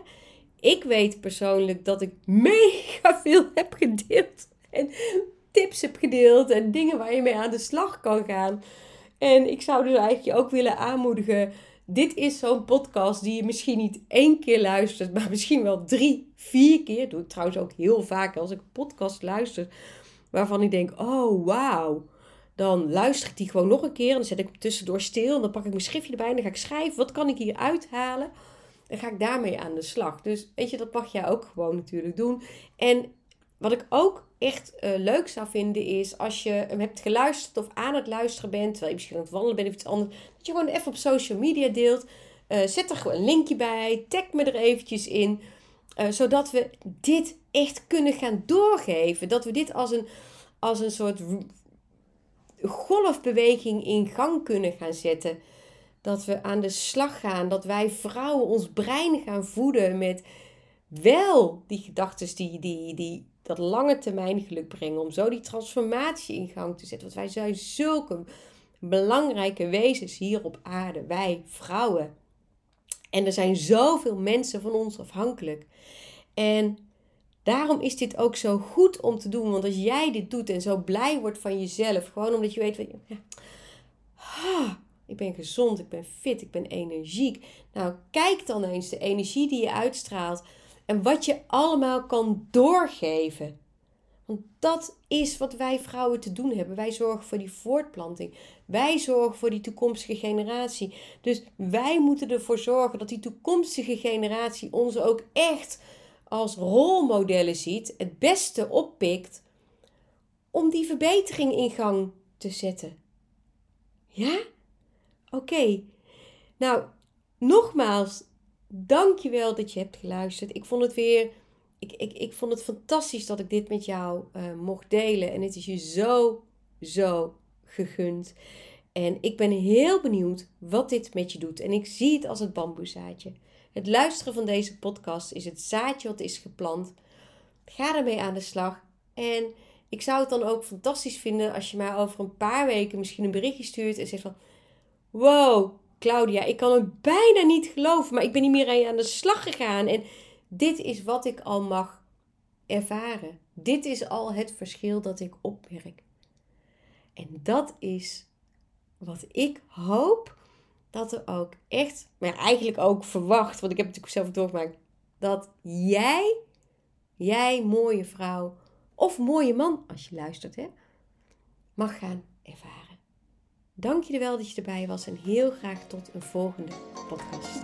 Ik 0.59 0.83
weet 0.83 1.21
persoonlijk 1.21 1.85
dat 1.85 2.01
ik 2.01 2.13
mega 2.25 3.21
veel 3.23 3.45
heb 3.53 3.73
gedeeld. 3.73 4.47
En 4.69 4.89
tips 5.53 5.81
heb 5.81 5.97
gedeeld 5.97 6.49
en 6.49 6.71
dingen 6.71 6.97
waar 6.97 7.15
je 7.15 7.21
mee 7.21 7.35
aan 7.35 7.51
de 7.51 7.59
slag 7.59 7.99
kan 7.99 8.25
gaan. 8.25 8.63
En 9.17 9.49
ik 9.49 9.61
zou 9.61 9.83
dus 9.83 9.95
eigenlijk 9.97 10.25
je 10.25 10.33
ook 10.33 10.49
willen 10.49 10.77
aanmoedigen. 10.77 11.51
Dit 11.85 12.15
is 12.15 12.39
zo'n 12.39 12.65
podcast 12.65 13.23
die 13.23 13.35
je 13.35 13.43
misschien 13.43 13.77
niet 13.77 13.99
één 14.07 14.39
keer 14.39 14.61
luistert, 14.61 15.13
maar 15.13 15.29
misschien 15.29 15.63
wel 15.63 15.85
drie, 15.85 16.31
vier 16.35 16.83
keer. 16.83 17.01
Dat 17.01 17.09
doe 17.09 17.21
ik 17.21 17.29
trouwens 17.29 17.57
ook 17.57 17.71
heel 17.73 18.01
vaak 18.01 18.37
als 18.37 18.51
ik 18.51 18.59
een 18.59 18.71
podcast 18.71 19.21
luister. 19.21 19.67
Waarvan 20.29 20.61
ik 20.61 20.71
denk: 20.71 20.93
oh 20.99 21.45
wauw 21.45 22.03
dan 22.55 22.91
luister 22.91 23.29
ik 23.29 23.37
die 23.37 23.49
gewoon 23.49 23.67
nog 23.67 23.81
een 23.81 23.93
keer. 23.93 24.09
En 24.09 24.15
dan 24.15 24.25
zet 24.25 24.39
ik 24.39 24.45
hem 24.45 24.59
tussendoor 24.59 25.01
stil. 25.01 25.35
En 25.35 25.41
dan 25.41 25.51
pak 25.51 25.63
ik 25.63 25.69
mijn 25.69 25.81
schriftje 25.81 26.11
erbij. 26.11 26.29
En 26.29 26.33
dan 26.33 26.43
ga 26.43 26.49
ik 26.49 26.55
schrijven. 26.55 26.97
Wat 26.97 27.11
kan 27.11 27.29
ik 27.29 27.37
hier 27.37 27.55
uithalen? 27.55 28.31
En 28.87 28.97
ga 28.97 29.09
ik 29.09 29.19
daarmee 29.19 29.59
aan 29.59 29.75
de 29.75 29.81
slag. 29.81 30.21
Dus 30.21 30.51
weet 30.55 30.69
je, 30.69 30.77
dat 30.77 30.93
mag 30.93 31.11
jij 31.11 31.27
ook 31.27 31.45
gewoon 31.45 31.75
natuurlijk 31.75 32.15
doen. 32.15 32.41
En 32.75 33.05
wat 33.57 33.71
ik 33.71 33.85
ook 33.89 34.27
echt 34.43 34.73
uh, 34.79 34.91
leuk 34.97 35.27
zou 35.27 35.47
vinden 35.49 35.85
is 35.85 36.17
als 36.17 36.43
je 36.43 36.49
hem 36.49 36.79
hebt 36.79 36.99
geluisterd 36.99 37.57
of 37.57 37.67
aan 37.73 37.95
het 37.95 38.07
luisteren 38.07 38.49
bent. 38.49 38.71
Terwijl 38.71 38.87
je 38.87 38.93
misschien 38.95 39.17
aan 39.17 39.23
het 39.23 39.31
wandelen 39.31 39.55
bent 39.55 39.67
of 39.67 39.73
iets 39.73 39.85
anders. 39.85 40.15
Dat 40.37 40.45
je 40.45 40.51
gewoon 40.51 40.67
even 40.67 40.87
op 40.87 40.95
social 40.95 41.37
media 41.37 41.67
deelt. 41.67 42.05
Uh, 42.49 42.65
zet 42.65 42.89
er 42.89 42.95
gewoon 42.95 43.17
een 43.17 43.25
linkje 43.25 43.55
bij. 43.55 44.05
Tag 44.07 44.23
me 44.31 44.43
er 44.43 44.55
eventjes 44.55 45.07
in. 45.07 45.41
Uh, 45.97 46.07
zodat 46.09 46.51
we 46.51 46.69
dit 46.83 47.37
echt 47.51 47.87
kunnen 47.87 48.13
gaan 48.13 48.43
doorgeven. 48.45 49.29
Dat 49.29 49.45
we 49.45 49.51
dit 49.51 49.73
als 49.73 49.91
een, 49.91 50.07
als 50.59 50.79
een 50.79 50.91
soort 50.91 51.21
golfbeweging 52.61 53.85
in 53.85 54.07
gang 54.07 54.43
kunnen 54.43 54.71
gaan 54.71 54.93
zetten. 54.93 55.37
Dat 56.01 56.25
we 56.25 56.43
aan 56.43 56.59
de 56.59 56.69
slag 56.69 57.19
gaan. 57.19 57.49
Dat 57.49 57.65
wij 57.65 57.89
vrouwen 57.89 58.45
ons 58.47 58.69
brein 58.69 59.21
gaan 59.25 59.45
voeden 59.45 59.97
met 59.97 60.23
wel 60.87 61.63
die 61.67 61.79
gedachten 61.79 62.35
die, 62.35 62.59
die, 62.59 62.93
die 62.93 63.31
dat 63.43 63.57
lange 63.57 63.97
termijn 63.97 64.41
geluk 64.41 64.67
brengen. 64.67 65.01
Om 65.01 65.11
zo 65.11 65.29
die 65.29 65.39
transformatie 65.39 66.35
in 66.35 66.47
gang 66.47 66.77
te 66.77 66.85
zetten. 66.85 67.07
Want 67.07 67.19
wij 67.19 67.27
zijn 67.27 67.55
zulke 67.55 68.23
belangrijke 68.79 69.67
wezens 69.67 70.17
hier 70.17 70.43
op 70.43 70.59
aarde. 70.63 71.05
Wij 71.05 71.43
vrouwen. 71.45 72.15
En 73.09 73.25
er 73.25 73.33
zijn 73.33 73.55
zoveel 73.55 74.15
mensen 74.15 74.61
van 74.61 74.71
ons 74.71 74.99
afhankelijk. 74.99 75.65
En 76.33 76.77
daarom 77.43 77.81
is 77.81 77.97
dit 77.97 78.17
ook 78.17 78.35
zo 78.35 78.57
goed 78.57 79.01
om 79.01 79.19
te 79.19 79.29
doen. 79.29 79.51
Want 79.51 79.63
als 79.63 79.75
jij 79.75 80.11
dit 80.11 80.31
doet 80.31 80.49
en 80.49 80.61
zo 80.61 80.77
blij 80.77 81.19
wordt 81.19 81.37
van 81.37 81.59
jezelf, 81.59 82.07
gewoon 82.07 82.33
omdat 82.33 82.53
je 82.53 82.59
weet, 82.59 82.75
van, 82.75 82.87
ja, 83.07 83.17
ah, 84.15 84.73
ik 85.05 85.17
ben 85.17 85.33
gezond, 85.33 85.79
ik 85.79 85.89
ben 85.89 86.05
fit, 86.19 86.41
ik 86.41 86.51
ben 86.51 86.65
energiek. 86.65 87.45
Nou, 87.73 87.93
kijk 88.11 88.45
dan 88.45 88.63
eens 88.63 88.89
de 88.89 88.97
energie 88.97 89.47
die 89.47 89.61
je 89.61 89.71
uitstraalt 89.71 90.43
en 90.85 91.01
wat 91.01 91.25
je 91.25 91.41
allemaal 91.47 92.05
kan 92.05 92.47
doorgeven. 92.51 93.59
Want 94.25 94.41
dat 94.59 94.97
is 95.07 95.37
wat 95.37 95.53
wij 95.53 95.79
vrouwen 95.79 96.19
te 96.19 96.31
doen 96.31 96.51
hebben. 96.51 96.75
Wij 96.75 96.91
zorgen 96.91 97.23
voor 97.23 97.37
die 97.37 97.51
voortplanting. 97.51 98.33
Wij 98.65 98.97
zorgen 98.97 99.37
voor 99.37 99.49
die 99.49 99.61
toekomstige 99.61 100.15
generatie. 100.15 100.93
Dus 101.21 101.43
wij 101.55 102.01
moeten 102.01 102.29
ervoor 102.29 102.57
zorgen 102.57 102.99
dat 102.99 103.09
die 103.09 103.19
toekomstige 103.19 103.97
generatie 103.97 104.73
ons 104.73 104.97
ook 104.97 105.23
echt 105.33 105.81
als 106.23 106.55
rolmodellen 106.55 107.55
ziet, 107.55 107.93
het 107.97 108.19
beste 108.19 108.69
oppikt 108.69 109.43
om 110.51 110.69
die 110.69 110.85
verbetering 110.85 111.53
in 111.53 111.71
gang 111.71 112.11
te 112.37 112.49
zetten. 112.49 112.97
Ja? 114.07 114.39
Oké. 115.29 115.83
Nou, 116.57 116.83
nogmaals, 117.37 118.23
dankjewel 118.75 119.55
dat 119.55 119.73
je 119.73 119.79
hebt 119.79 119.95
geluisterd. 119.95 120.55
Ik 120.55 120.65
vond 120.65 120.81
het 120.81 120.93
weer 120.93 121.31
ik, 121.83 121.91
ik, 121.91 122.13
ik 122.13 122.33
vond 122.33 122.51
het 122.51 122.63
fantastisch 122.63 123.25
dat 123.25 123.39
ik 123.39 123.49
dit 123.49 123.69
met 123.69 123.85
jou 123.85 124.23
uh, 124.35 124.53
mocht 124.53 124.89
delen. 124.89 125.31
En 125.31 125.41
het 125.41 125.55
is 125.55 125.65
je 125.65 125.77
zo, 125.77 126.43
zo 126.81 127.35
gegund. 127.65 128.33
En 128.91 129.17
ik 129.21 129.37
ben 129.37 129.51
heel 129.51 130.01
benieuwd 130.01 130.47
wat 130.57 130.89
dit 130.89 131.13
met 131.13 131.31
je 131.31 131.39
doet. 131.39 131.59
En 131.59 131.71
ik 131.71 131.85
zie 131.85 132.13
het 132.13 132.25
als 132.25 132.39
het 132.39 132.53
bamboezaadje. 132.53 133.31
Het 133.71 133.87
luisteren 133.87 134.33
van 134.33 134.45
deze 134.45 134.77
podcast 134.77 135.31
is 135.31 135.45
het 135.45 135.61
zaadje 135.61 136.07
wat 136.07 136.19
is 136.19 136.37
geplant. 136.37 136.93
Ga 137.65 137.97
ermee 137.97 138.21
aan 138.21 138.33
de 138.33 138.39
slag. 138.39 138.83
En 139.13 139.45
ik 139.89 140.01
zou 140.01 140.19
het 140.19 140.29
dan 140.29 140.43
ook 140.43 140.65
fantastisch 140.65 141.17
vinden 141.17 141.53
als 141.53 141.71
je 141.71 141.77
mij 141.77 141.95
over 141.95 142.19
een 142.19 142.37
paar 142.37 142.65
weken 142.65 142.99
misschien 142.99 143.23
een 143.23 143.31
berichtje 143.31 143.63
stuurt 143.63 143.97
en 143.97 144.07
zegt 144.07 144.21
van... 144.21 144.35
Wow, 145.09 145.71
Claudia, 146.03 146.43
ik 146.43 146.57
kan 146.57 146.71
het 146.71 147.01
bijna 147.01 147.41
niet 147.41 147.65
geloven, 147.67 148.13
maar 148.13 148.23
ik 148.23 148.31
ben 148.31 148.41
niet 148.41 148.51
meer 148.51 148.87
aan 148.87 148.95
de 148.95 149.03
slag 149.03 149.43
gegaan. 149.43 149.87
En 149.87 150.03
dit 150.47 150.79
is 150.79 151.03
wat 151.03 151.25
ik 151.25 151.39
al 151.39 151.61
mag 151.61 152.03
ervaren. 152.65 153.39
Dit 153.53 153.85
is 153.85 154.09
al 154.09 154.33
het 154.33 154.53
verschil 154.57 155.01
dat 155.01 155.19
ik 155.19 155.33
opmerk. 155.41 156.03
En 157.13 157.27
dat 157.43 157.75
is 157.79 158.27
wat 158.97 159.25
ik 159.31 159.61
hoop 159.67 160.37
dat 160.89 161.13
er 161.13 161.21
ook 161.25 161.53
echt, 161.67 162.09
maar 162.17 162.35
eigenlijk 162.35 162.77
ook 162.77 163.03
verwacht, 163.03 163.59
want 163.59 163.71
ik 163.71 163.77
heb 163.77 163.87
het 163.87 163.95
natuurlijk 163.95 164.13
zelf 164.13 164.31
doorgemaakt, 164.31 164.77
dat 165.19 165.49
jij, 165.61 166.37
jij 167.15 167.63
mooie 167.63 168.05
vrouw 168.05 168.57
of 168.95 169.17
mooie 169.17 169.53
man, 169.53 169.83
als 169.87 170.09
je 170.09 170.15
luistert, 170.15 170.55
hè, 170.55 170.67
mag 171.73 171.99
gaan 171.99 172.23
ervaren. 172.43 172.82
Dank 173.83 174.03
je 174.03 174.19
wel 174.19 174.37
dat 174.37 174.49
je 174.49 174.55
erbij 174.55 174.87
was 174.87 175.07
en 175.07 175.19
heel 175.23 175.51
graag 175.51 175.87
tot 175.87 176.09
een 176.13 176.21
volgende 176.21 176.71
podcast. 177.07 177.63